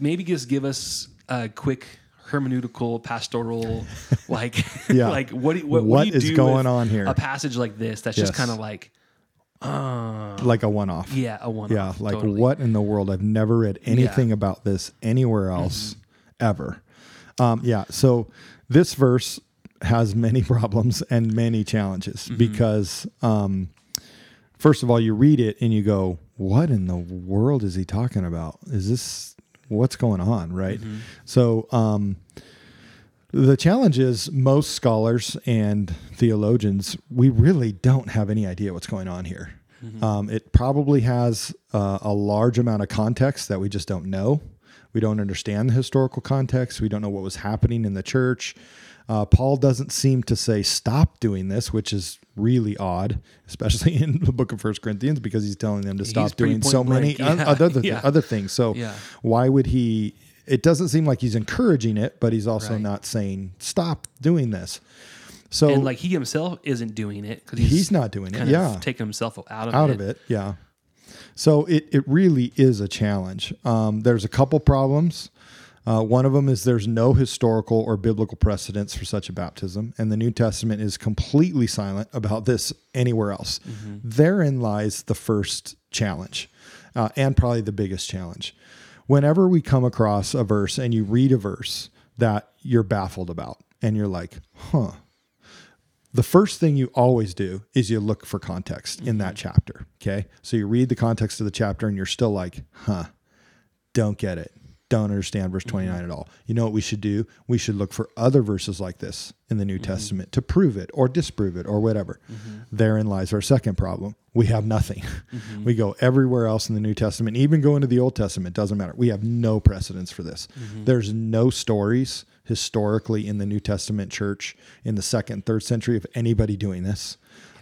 maybe 0.00 0.24
just 0.24 0.48
give 0.48 0.64
us 0.64 1.06
a 1.28 1.48
quick 1.48 1.86
hermeneutical, 2.28 3.02
pastoral, 3.02 3.86
like, 4.28 4.64
Yeah. 4.88 5.08
like 5.18 5.30
what, 5.30 5.56
do 5.56 5.66
what, 5.66 5.84
what 5.84 6.06
What 6.06 6.08
is 6.08 6.30
going 6.32 6.66
on 6.66 6.88
here? 6.88 7.04
A 7.06 7.14
passage 7.14 7.56
like 7.56 7.78
this 7.78 8.00
that's 8.00 8.16
just 8.16 8.34
kind 8.34 8.50
of 8.50 8.58
like, 8.58 8.90
uh, 9.62 10.36
Like 10.42 10.62
a 10.62 10.68
one 10.68 10.90
off. 10.90 11.12
yeah, 11.12 11.38
a 11.40 11.48
one. 11.50 11.70
Off. 11.76 11.96
Yeah. 12.00 12.04
Like 12.04 12.22
what 12.22 12.58
in 12.60 12.72
the 12.72 12.82
world? 12.82 13.10
I've 13.10 13.22
never 13.22 13.58
read 13.58 13.78
anything 13.84 14.32
about 14.32 14.64
this 14.64 14.92
anywhere 15.02 15.48
Mm-hmm. 15.50 15.62
else 15.62 15.96
ever. 16.40 16.82
Um, 17.38 17.60
yeah. 17.62 17.84
So 17.90 18.28
this 18.68 18.94
verse 18.94 19.38
has 19.82 20.14
many 20.16 20.42
problems 20.54 21.02
and 21.02 21.32
many 21.32 21.62
challenges 21.64 22.24
Mm-hmm. 22.24 22.36
because, 22.36 23.06
um, 23.22 23.68
first 24.58 24.82
of 24.82 24.90
all, 24.90 24.98
you 25.00 25.14
read 25.14 25.40
it 25.40 25.56
and 25.60 25.72
you 25.72 25.82
go, 25.82 26.18
what 26.36 26.70
in 26.70 26.86
the 26.86 26.96
world 26.96 27.62
is 27.62 27.74
he 27.74 27.84
talking 27.84 28.24
about? 28.24 28.58
Is 28.66 28.88
this 28.88 29.36
what's 29.68 29.96
going 29.96 30.20
on? 30.20 30.52
Right. 30.52 30.80
Mm-hmm. 30.80 30.98
So, 31.24 31.68
um, 31.70 32.16
the 33.30 33.56
challenge 33.56 33.98
is 33.98 34.30
most 34.30 34.70
scholars 34.70 35.36
and 35.44 35.90
theologians, 36.14 36.96
we 37.10 37.28
really 37.30 37.72
don't 37.72 38.10
have 38.10 38.30
any 38.30 38.46
idea 38.46 38.72
what's 38.72 38.86
going 38.86 39.08
on 39.08 39.24
here. 39.24 39.54
Um, 40.02 40.30
it 40.30 40.52
probably 40.52 41.02
has 41.02 41.54
uh, 41.74 41.98
a 42.00 42.12
large 42.12 42.58
amount 42.58 42.82
of 42.82 42.88
context 42.88 43.48
that 43.48 43.60
we 43.60 43.68
just 43.68 43.86
don't 43.86 44.06
know. 44.06 44.40
We 44.94 45.00
don't 45.00 45.20
understand 45.20 45.68
the 45.68 45.74
historical 45.74 46.22
context. 46.22 46.80
We 46.80 46.88
don't 46.88 47.02
know 47.02 47.10
what 47.10 47.22
was 47.22 47.36
happening 47.36 47.84
in 47.84 47.94
the 47.94 48.02
church. 48.02 48.54
Uh, 49.08 49.26
Paul 49.26 49.56
doesn't 49.56 49.92
seem 49.92 50.22
to 50.24 50.34
say 50.36 50.62
stop 50.62 51.20
doing 51.20 51.48
this, 51.48 51.72
which 51.72 51.92
is 51.92 52.18
really 52.36 52.76
odd, 52.78 53.20
especially 53.46 53.94
in 54.02 54.20
the 54.24 54.32
book 54.32 54.50
of 54.52 54.60
First 54.60 54.80
Corinthians, 54.82 55.20
because 55.20 55.44
he's 55.44 55.56
telling 55.56 55.82
them 55.82 55.98
to 55.98 56.04
stop 56.04 56.34
doing 56.36 56.62
so 56.62 56.78
point 56.82 56.88
many. 56.88 57.12
Yeah. 57.18 57.44
other 57.46 57.68
Yeah. 57.80 58.00
other 58.02 58.22
things. 58.22 58.52
So 58.52 58.74
Yeah. 58.74 58.94
why 59.22 59.48
would 59.48 59.66
he? 59.66 60.14
It 60.46 60.62
doesn't 60.62 60.88
seem 60.88 61.04
like 61.06 61.20
he's 61.20 61.34
encouraging 61.34 61.96
it, 61.96 62.18
but 62.20 62.32
he's 62.32 62.46
also 62.46 62.72
Right. 62.72 62.80
not 62.80 63.04
saying 63.06 63.52
stop 63.58 64.06
doing 64.20 64.50
this. 64.50 64.80
So 65.50 65.68
and 65.68 65.84
like 65.84 65.98
he 65.98 66.08
himself 66.08 66.58
isn't 66.64 66.94
doing 66.94 67.24
it 67.24 67.44
because 67.44 67.58
he's, 67.60 67.70
he's 67.70 67.90
not 67.90 68.10
doing 68.10 68.34
it. 68.34 68.48
Yeah, 68.48 68.78
taking 68.80 69.06
himself 69.06 69.38
out 69.50 69.68
of 69.68 69.74
out 69.74 69.90
it. 69.90 69.94
of 69.94 70.00
it. 70.00 70.18
Yeah. 70.28 70.54
So 71.36 71.64
it, 71.66 71.86
it 71.92 72.02
really 72.08 72.52
is 72.56 72.80
a 72.80 72.88
challenge. 72.88 73.52
Um, 73.64 74.00
there's 74.00 74.24
a 74.24 74.28
couple 74.28 74.58
problems. 74.60 75.30
Uh, 75.86 76.02
one 76.02 76.24
of 76.24 76.32
them 76.32 76.48
is 76.48 76.64
there's 76.64 76.88
no 76.88 77.12
historical 77.12 77.78
or 77.80 77.96
biblical 77.96 78.36
precedence 78.36 78.94
for 78.94 79.04
such 79.04 79.28
a 79.28 79.32
baptism, 79.32 79.92
and 79.98 80.10
the 80.10 80.16
New 80.16 80.30
Testament 80.30 80.80
is 80.80 80.96
completely 80.96 81.66
silent 81.66 82.08
about 82.12 82.46
this 82.46 82.72
anywhere 82.94 83.32
else. 83.32 83.60
Therein 84.02 84.60
lies 84.60 85.02
the 85.02 85.14
first 85.14 85.76
challenge, 85.90 86.50
uh, 86.94 87.10
and 87.16 87.36
probably 87.36 87.60
the 87.60 87.72
biggest 87.72 88.08
challenge. 88.08 88.56
Whenever 89.06 89.46
we 89.46 89.60
come 89.60 89.84
across 89.84 90.32
a 90.32 90.44
verse 90.44 90.78
and 90.78 90.94
you 90.94 91.04
read 91.04 91.32
a 91.32 91.36
verse 91.36 91.90
that 92.16 92.50
you're 92.62 92.82
baffled 92.82 93.28
about, 93.28 93.58
and 93.82 93.98
you're 93.98 94.08
like, 94.08 94.38
huh, 94.54 94.92
the 96.14 96.22
first 96.22 96.58
thing 96.58 96.76
you 96.76 96.90
always 96.94 97.34
do 97.34 97.64
is 97.74 97.90
you 97.90 98.00
look 98.00 98.24
for 98.24 98.38
context 98.38 99.02
in 99.02 99.18
that 99.18 99.36
chapter. 99.36 99.86
Okay. 100.00 100.26
So 100.40 100.56
you 100.56 100.66
read 100.66 100.88
the 100.88 100.94
context 100.94 101.40
of 101.40 101.44
the 101.44 101.50
chapter 101.50 101.86
and 101.86 101.96
you're 101.96 102.06
still 102.06 102.30
like, 102.30 102.62
huh, 102.72 103.06
don't 103.92 104.16
get 104.16 104.38
it. 104.38 104.52
Don't 104.88 105.04
understand 105.04 105.52
verse 105.52 105.64
mm-hmm. 105.64 105.76
29 105.76 106.04
at 106.04 106.10
all. 106.10 106.28
You 106.46 106.54
know 106.54 106.64
what 106.64 106.72
we 106.72 106.80
should 106.80 107.00
do? 107.00 107.26
We 107.48 107.58
should 107.58 107.76
look 107.76 107.92
for 107.92 108.08
other 108.16 108.42
verses 108.42 108.80
like 108.80 108.98
this 108.98 109.32
in 109.48 109.58
the 109.58 109.64
New 109.64 109.76
mm-hmm. 109.76 109.92
Testament 109.92 110.32
to 110.32 110.42
prove 110.42 110.76
it 110.76 110.90
or 110.92 111.08
disprove 111.08 111.56
it 111.56 111.66
or 111.66 111.80
whatever. 111.80 112.20
Mm-hmm. 112.30 112.76
Therein 112.76 113.06
lies 113.06 113.32
our 113.32 113.40
second 113.40 113.76
problem. 113.76 114.16
We 114.34 114.46
have 114.46 114.66
nothing. 114.66 115.04
We 115.64 115.74
go 115.74 115.96
everywhere 116.00 116.46
else 116.46 116.68
in 116.68 116.74
the 116.74 116.80
New 116.80 116.94
Testament, 116.94 117.36
even 117.36 117.60
go 117.60 117.74
into 117.74 117.86
the 117.86 117.98
Old 117.98 118.14
Testament, 118.14 118.54
doesn't 118.54 118.76
matter. 118.76 118.92
We 118.94 119.08
have 119.08 119.24
no 119.24 119.60
precedence 119.60 120.12
for 120.12 120.22
this. 120.22 120.46
There's 120.84 121.12
no 121.12 121.48
stories 121.48 122.26
historically 122.44 123.26
in 123.26 123.38
the 123.38 123.46
New 123.46 123.60
Testament 123.60 124.12
church 124.12 124.56
in 124.84 124.94
the 124.94 125.02
second 125.02 125.46
third 125.46 125.62
century 125.62 125.96
of 125.96 126.06
anybody 126.14 126.56
doing 126.56 126.82
this. 126.82 127.16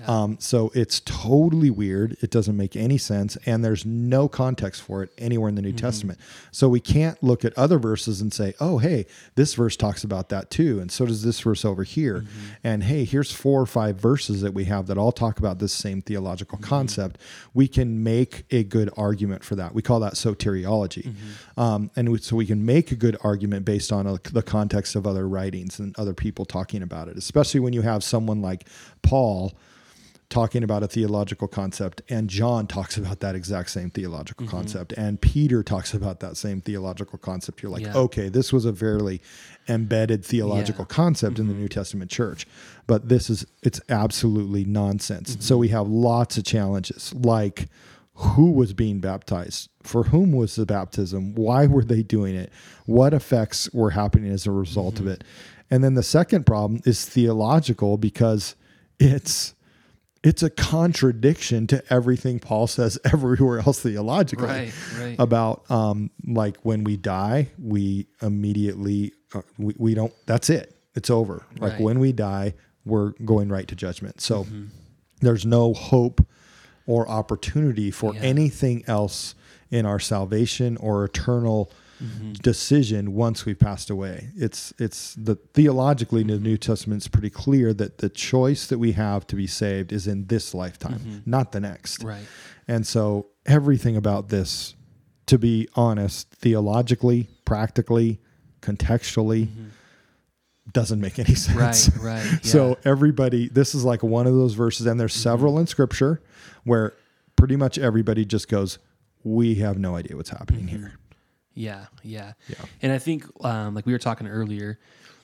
Um, 0.07 0.37
so 0.41 0.71
it's 0.75 1.01
totally 1.01 1.71
weird. 1.71 2.17
It 2.21 2.31
doesn't 2.31 2.57
make 2.57 2.77
any 2.77 2.99
sense, 2.99 3.37
and 3.47 3.65
there's 3.65 3.87
no 3.87 4.29
context 4.29 4.83
for 4.83 5.03
it 5.03 5.11
anywhere 5.19 5.49
in 5.49 5.55
the 5.55 5.63
New 5.63 5.71
mm-hmm. 5.71 5.77
Testament. 5.77 6.19
So 6.51 6.69
we 6.69 6.81
can't 6.81 7.23
look 7.23 7.45
at 7.45 7.57
other 7.57 7.79
verses 7.79 8.21
and 8.21 8.33
say, 8.33 8.55
"Oh, 8.61 8.79
hey, 8.79 9.07
this 9.35 9.55
verse 9.55 9.77
talks 9.77 10.05
about 10.05 10.29
that 10.31 10.51
too," 10.51 10.81
and 10.81 10.91
so 10.91 11.07
does 11.07 11.23
this 11.23 11.41
verse 11.41 11.65
over 11.65 11.85
here. 11.85 12.21
Mm-hmm. 12.21 12.53
And 12.65 12.85
hey, 12.85 13.05
here's 13.05 13.33
four 13.33 13.61
or 13.61 13.67
five 13.67 13.97
verses 13.97 14.41
that 14.41 14.55
we 14.55 14.65
have 14.65 14.87
that 14.89 14.99
all 14.99 15.13
talk 15.13 15.39
about 15.39 15.59
this 15.59 15.73
same 15.73 16.03
theological 16.03 16.59
mm-hmm. 16.59 16.69
concept. 16.69 17.19
We 17.55 17.69
can 17.69 18.03
make 18.03 18.45
a 18.51 18.65
good 18.65 18.91
argument 18.97 19.45
for 19.45 19.55
that. 19.57 19.75
We 19.75 19.83
call 19.83 20.01
that 20.01 20.15
soteriology, 20.15 21.15
um, 21.57 21.91
and 21.97 22.11
we, 22.11 22.19
so 22.19 22.37
we 22.37 22.47
can 22.47 22.65
make 22.65 22.91
a 22.93 22.97
good 22.97 23.17
argument 23.23 23.65
based 23.65 23.93
on 23.93 24.07
a, 24.07 24.19
the 24.33 24.43
context 24.43 24.97
of 24.97 25.07
other 25.07 25.29
writings 25.29 25.79
and 25.79 25.97
other 25.99 26.15
people 26.15 26.45
talking 26.45 26.83
about 26.83 27.09
it. 27.09 27.17
Especially 27.17 27.61
when 27.61 27.73
you 27.73 27.83
have 27.83 28.03
someone 28.03 28.43
like 28.43 28.67
Paul 29.03 29.53
talking 30.33 30.63
about 30.65 30.83
a 30.83 30.89
theological 30.89 31.47
concept 31.47 32.01
and 32.09 32.29
John 32.29 32.67
talks 32.67 32.97
about 32.97 33.21
that 33.21 33.35
exact 33.35 33.71
same 33.71 33.91
theological 33.91 34.47
Mm-hmm. 34.47 34.57
concept 34.57 34.93
and 34.95 35.21
Peter 35.21 35.63
talks 35.63 35.93
about 35.95 36.21
that 36.21 36.37
same 36.37 36.61
theological 36.61 37.19
concept 37.19 37.63
you're 37.63 37.71
like 37.71 37.83
Yeah. 37.85 37.95
okay 38.07 38.29
this 38.29 38.53
was 38.53 38.65
a 38.65 38.73
fairly 38.73 39.21
embedded 39.69 40.25
theological 40.25 40.83
Yeah. 40.83 40.87
Mm-hmm. 40.87 41.03
concept 41.03 41.39
in 41.39 41.47
the 41.49 41.55
New 41.55 41.69
Testament 41.69 42.11
church 42.11 42.47
but 42.87 43.09
this 43.09 43.29
is 43.31 43.47
it's 43.63 43.81
absolutely 43.89 44.65
nonsense 44.65 45.33
Mm-hmm. 45.33 45.41
so 45.43 45.59
we 45.59 45.69
have 45.69 45.87
lots 45.87 46.37
of 46.39 46.45
challenges 46.45 47.13
like 47.15 47.69
who 48.15 48.51
was 48.53 48.73
being 48.73 49.01
baptized 49.01 49.69
for 49.83 50.05
whom 50.05 50.33
was 50.33 50.57
the 50.57 50.67
baptism 50.67 51.35
why 51.35 51.67
were 51.67 51.85
they 51.85 52.03
doing 52.03 52.35
it 52.35 52.51
what 52.87 53.13
effects 53.15 53.69
were 53.73 53.91
happening 53.91 54.31
as 54.33 54.47
a 54.47 54.51
result 54.51 54.95
Mm-hmm. 54.97 55.07
of 55.09 55.13
it 55.15 55.25
and 55.71 55.83
then 55.85 55.95
the 55.95 56.03
second 56.03 56.45
problem 56.47 56.81
is 56.85 57.05
theological 57.07 57.97
because 57.97 58.55
it's 58.99 59.55
it's 60.25 60.43
a 60.43 60.51
contradiction 60.51 61.67
to 61.69 61.83
everything 61.93 62.39
Paul 62.39 62.67
says 62.67 62.99
everywhere 63.13 63.59
else 63.61 63.81
theologically 63.81 64.47
Right, 64.47 64.73
right. 65.01 65.17
about 65.19 65.69
um, 65.71 66.11
like 66.27 66.57
when 66.63 66.85
we 66.85 66.97
die, 66.97 67.49
we 67.61 68.07
immediately 68.21 69.13
uh, 69.35 69.43
we, 69.59 69.75
we 69.79 69.95
don't. 69.95 70.13
That's 70.27 70.51
it. 70.51 70.77
It's 70.95 71.09
over. 71.11 71.45
Like 71.59 71.81
when 71.81 71.99
we 71.99 72.13
die, 72.13 72.55
we're 72.85 73.11
going 73.25 73.49
right 73.49 73.67
to 73.69 73.75
judgment. 73.75 74.21
So 74.21 74.45
Mm-hmm. 74.45 74.65
there's 75.21 75.47
no 75.47 75.73
hope 75.73 76.25
or 76.87 77.09
opportunity 77.09 77.91
for 77.91 78.13
Yeah. 78.15 78.21
anything 78.23 78.85
else 78.87 79.35
in 79.71 79.87
our 79.87 79.99
salvation 80.01 80.77
or 80.77 81.05
eternal 81.05 81.71
Mm-hmm. 82.03 82.33
decision 82.43 83.15
once 83.15 83.45
we've 83.47 83.59
passed 83.59 83.89
away. 83.91 84.29
It's 84.37 84.73
it's 84.79 85.15
the 85.15 85.37
theologically 85.55 86.23
the 86.25 86.39
New 86.39 86.57
Testament's 86.57 87.07
pretty 87.09 87.31
clear 87.31 87.73
that 87.75 87.99
the 87.99 88.09
choice 88.09 88.67
that 88.67 88.79
we 88.79 88.93
have 88.93 89.27
to 89.29 89.37
be 89.37 89.47
saved 89.47 89.93
is 89.93 90.07
in 90.07 90.27
this 90.27 90.53
lifetime, 90.55 91.23
not 91.27 91.53
the 91.53 91.61
next. 91.61 91.99
Mm-hmm. 92.01 92.09
Right. 92.09 92.25
And 92.67 92.87
so 92.87 93.27
everything 93.47 93.97
about 93.97 94.29
this, 94.31 94.75
to 95.27 95.39
be 95.39 95.69
honest, 95.75 96.29
theologically, 96.35 97.29
practically, 97.45 98.21
contextually, 98.61 99.49
doesn't 100.73 101.01
make 101.01 101.19
any 101.19 101.35
sense. 101.35 101.89
Mm-hmm. 101.89 102.07
Right, 102.07 102.25
right, 102.33 102.39
so 102.45 102.79
everybody, 102.85 103.49
this 103.49 103.75
is 103.75 103.85
like 103.85 104.03
one 104.03 104.27
of 104.27 104.35
those 104.35 104.55
verses, 104.55 104.87
and 104.87 104.99
there's 104.99 105.13
Mm-hmm. 105.13 105.23
several 105.23 105.59
in 105.59 105.67
scripture 105.67 106.21
where 106.65 106.95
pretty 107.37 107.57
much 107.57 107.79
everybody 107.79 108.25
just 108.25 108.49
goes, 108.49 108.79
We 109.25 109.57
have 109.57 109.79
no 109.79 109.97
idea 109.97 110.17
what's 110.17 110.31
happening 110.31 110.67
Mm-hmm. 110.67 110.77
here. 110.79 110.99
Yeah, 111.55 111.87
yeah, 112.03 112.33
Yeah. 112.49 112.57
And 112.81 112.93
I 112.93 112.99
think, 112.99 113.25
um, 113.45 113.75
like 113.75 113.85
we 113.87 113.93
were 113.93 113.99
talking 113.99 114.27
earlier, 114.27 114.79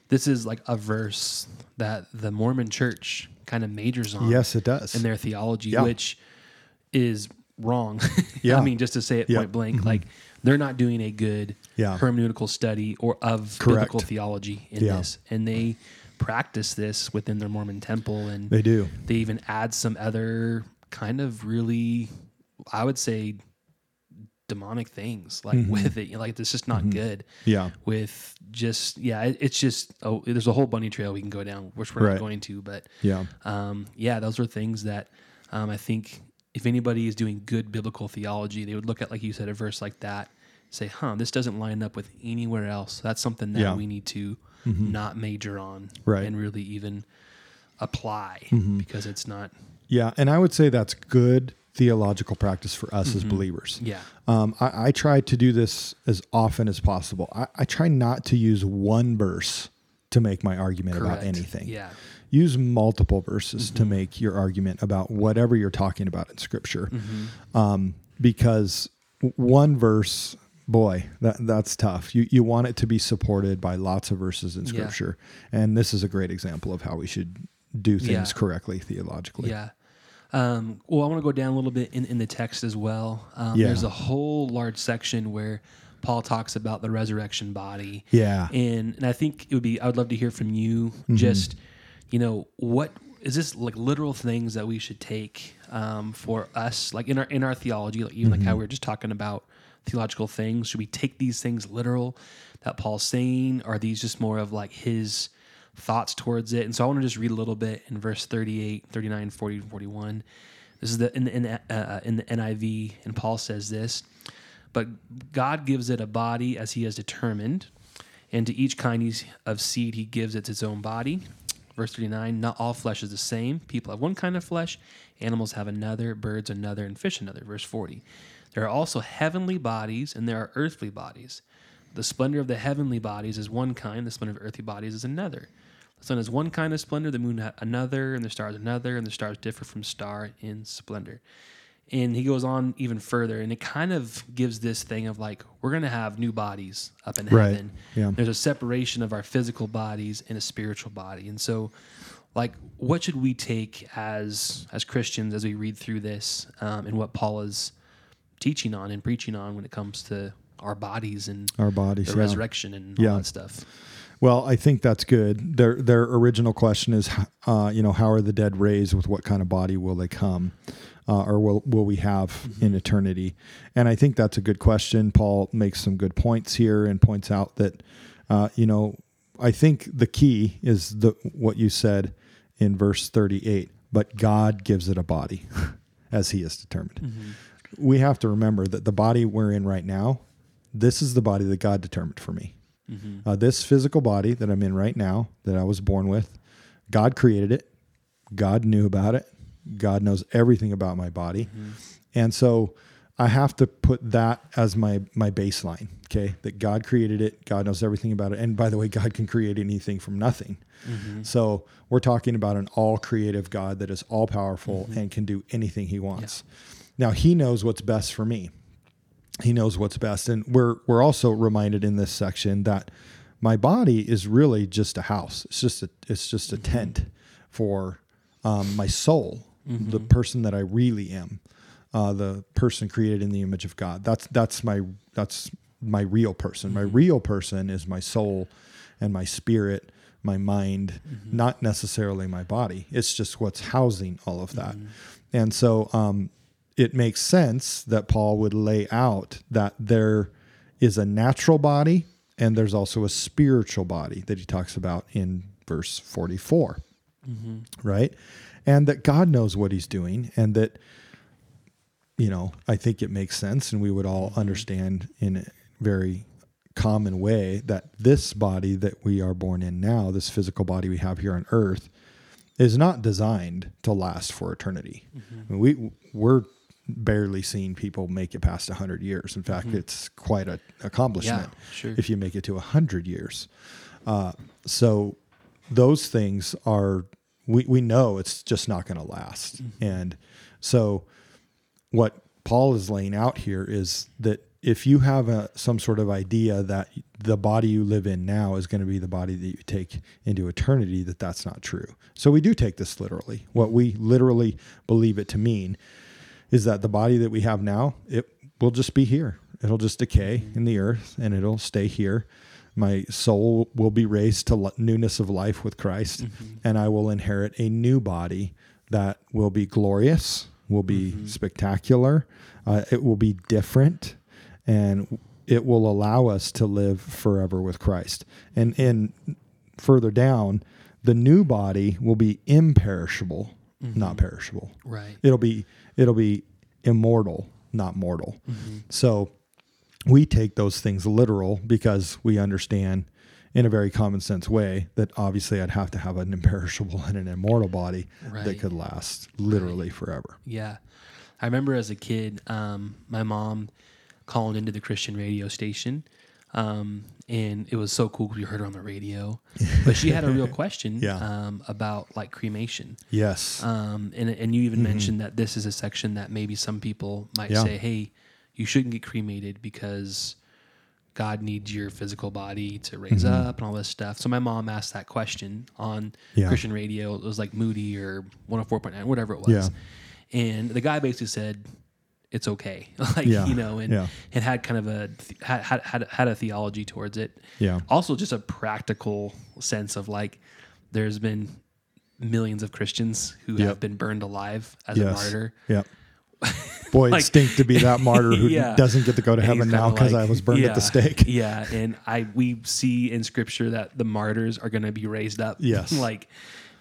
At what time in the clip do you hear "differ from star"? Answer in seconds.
139.38-140.30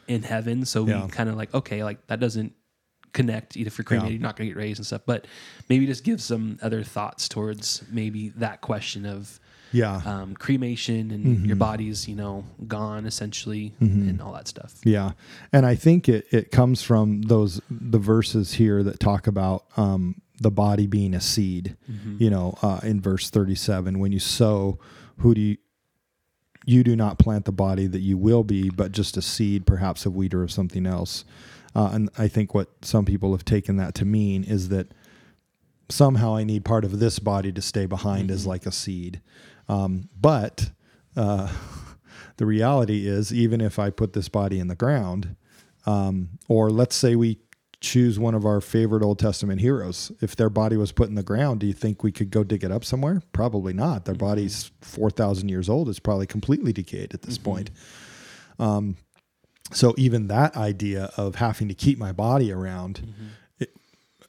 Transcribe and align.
in 0.08 0.24
heaven. 0.24 0.66
So 0.66 0.84
we 0.84 0.92
Yeah. 0.92 1.08
kind 1.12 1.30
of 1.30 1.36
like 1.36 1.54
okay, 1.54 1.84
like 1.84 2.06
that 2.08 2.20
doesn't 2.20 2.54
connect. 3.14 3.56
Either 3.58 3.72
you're 3.78 3.84
cremated, 3.86 4.10
Yeah. 4.10 4.14
you're 4.14 4.22
not 4.22 4.36
going 4.36 4.48
to 4.50 4.54
get 4.54 4.60
raised 4.60 4.80
and 4.80 4.86
stuff. 4.86 5.02
But 5.06 5.26
maybe 5.70 5.86
just 5.86 6.04
give 6.04 6.22
some 6.22 6.60
other 6.62 6.84
thoughts 6.84 7.28
towards 7.30 7.84
maybe 7.92 8.30
that 8.30 8.62
question 8.62 9.06
of 9.06 9.40
Yeah. 9.72 10.02
um, 10.06 10.34
cremation 10.36 11.12
and 11.12 11.26
Mm-hmm. 11.26 11.46
your 11.46 11.56
body's 11.56 12.08
you 12.08 12.16
know 12.16 12.46
gone 12.68 13.06
essentially 13.06 13.74
and 13.80 14.22
all 14.22 14.34
that 14.34 14.48
stuff. 14.48 14.76
Yeah. 14.84 15.12
And 15.52 15.66
I 15.66 15.76
think 15.76 16.08
it, 16.10 16.26
it 16.32 16.52
comes 16.52 16.82
from 16.84 17.24
those 17.24 17.62
the 17.70 18.00
verses 18.00 18.54
here 18.54 18.84
that 18.84 19.00
talk 19.00 19.28
about 19.28 19.66
um, 19.78 20.22
the 20.40 20.52
body 20.52 20.86
being 20.88 21.14
a 21.16 21.22
seed. 21.22 21.76
You 22.20 22.30
know, 22.30 22.58
uh, 22.62 22.80
in 22.84 23.02
verse 23.02 23.30
37, 23.30 24.00
when 24.00 24.12
you 24.12 24.20
sow, 24.20 24.80
who 25.18 25.34
do 25.34 25.42
you 25.42 25.58
you 26.66 26.84
do 26.84 26.96
not 26.98 27.18
plant 27.18 27.46
the 27.46 27.52
body 27.54 27.88
that 27.88 28.02
you 28.02 28.18
will 28.18 28.44
be, 28.44 28.70
but 28.70 28.92
just 28.92 29.16
a 29.16 29.22
seed, 29.22 29.66
perhaps 29.66 30.06
of 30.06 30.14
wheat 30.16 30.34
or 30.34 30.44
of 30.44 30.52
something 30.52 30.86
else. 30.86 31.24
Uh, 31.78 31.92
and 31.94 32.10
I 32.18 32.28
think 32.28 32.56
what 32.56 32.70
some 32.82 33.06
people 33.06 33.34
have 33.34 33.46
taken 33.46 33.78
that 33.78 33.94
to 33.96 34.06
mean 34.06 34.44
is 34.44 34.70
that 34.70 34.88
somehow 35.90 36.36
I 36.36 36.44
need 36.44 36.66
part 36.66 36.84
of 36.84 36.98
this 36.98 37.20
body 37.20 37.52
to 37.52 37.62
stay 37.62 37.86
behind 37.86 38.32
as 38.32 38.48
like 38.48 38.66
a 38.66 38.72
seed. 38.72 39.22
Um, 39.70 40.10
but 40.20 40.72
uh, 41.16 41.54
the 42.38 42.48
reality 42.48 43.08
is, 43.08 43.32
even 43.32 43.62
if 43.62 43.78
I 43.78 43.92
put 43.92 44.14
this 44.14 44.28
body 44.28 44.60
in 44.60 44.70
the 44.70 44.76
ground, 44.76 45.36
um, 45.86 46.30
or 46.48 46.72
let's 46.72 46.96
say 46.96 47.16
we 47.16 47.38
choose 47.80 48.18
one 48.18 48.34
of 48.34 48.44
our 48.44 48.60
favorite 48.60 49.04
Old 49.04 49.20
Testament 49.20 49.62
heroes, 49.62 50.12
if 50.20 50.36
their 50.36 50.50
body 50.50 50.78
was 50.78 50.92
put 50.92 51.10
in 51.10 51.16
the 51.16 51.22
ground, 51.22 51.60
do 51.60 51.68
you 51.68 51.74
think 51.74 52.02
we 52.02 52.12
could 52.12 52.32
go 52.32 52.44
dig 52.44 52.64
it 52.64 52.72
up 52.72 52.86
somewhere? 52.86 53.22
Probably 53.34 53.74
not. 53.74 54.06
Their 54.06 54.16
body's 54.16 54.72
4,000 54.82 55.48
years 55.48 55.70
old. 55.70 55.90
It's 55.90 56.00
probably 56.00 56.26
completely 56.26 56.74
decayed 56.74 57.14
at 57.14 57.22
this 57.22 57.38
point. 57.38 57.70
Um, 58.58 58.98
so 59.72 59.94
even 59.98 60.28
that 60.28 60.56
idea 60.56 61.12
of 61.18 61.36
having 61.36 61.68
to 61.68 61.74
keep 61.74 61.98
my 61.98 62.12
body 62.12 62.52
around 62.52 63.02
mm-hmm. 63.02 63.28
it 63.60 63.76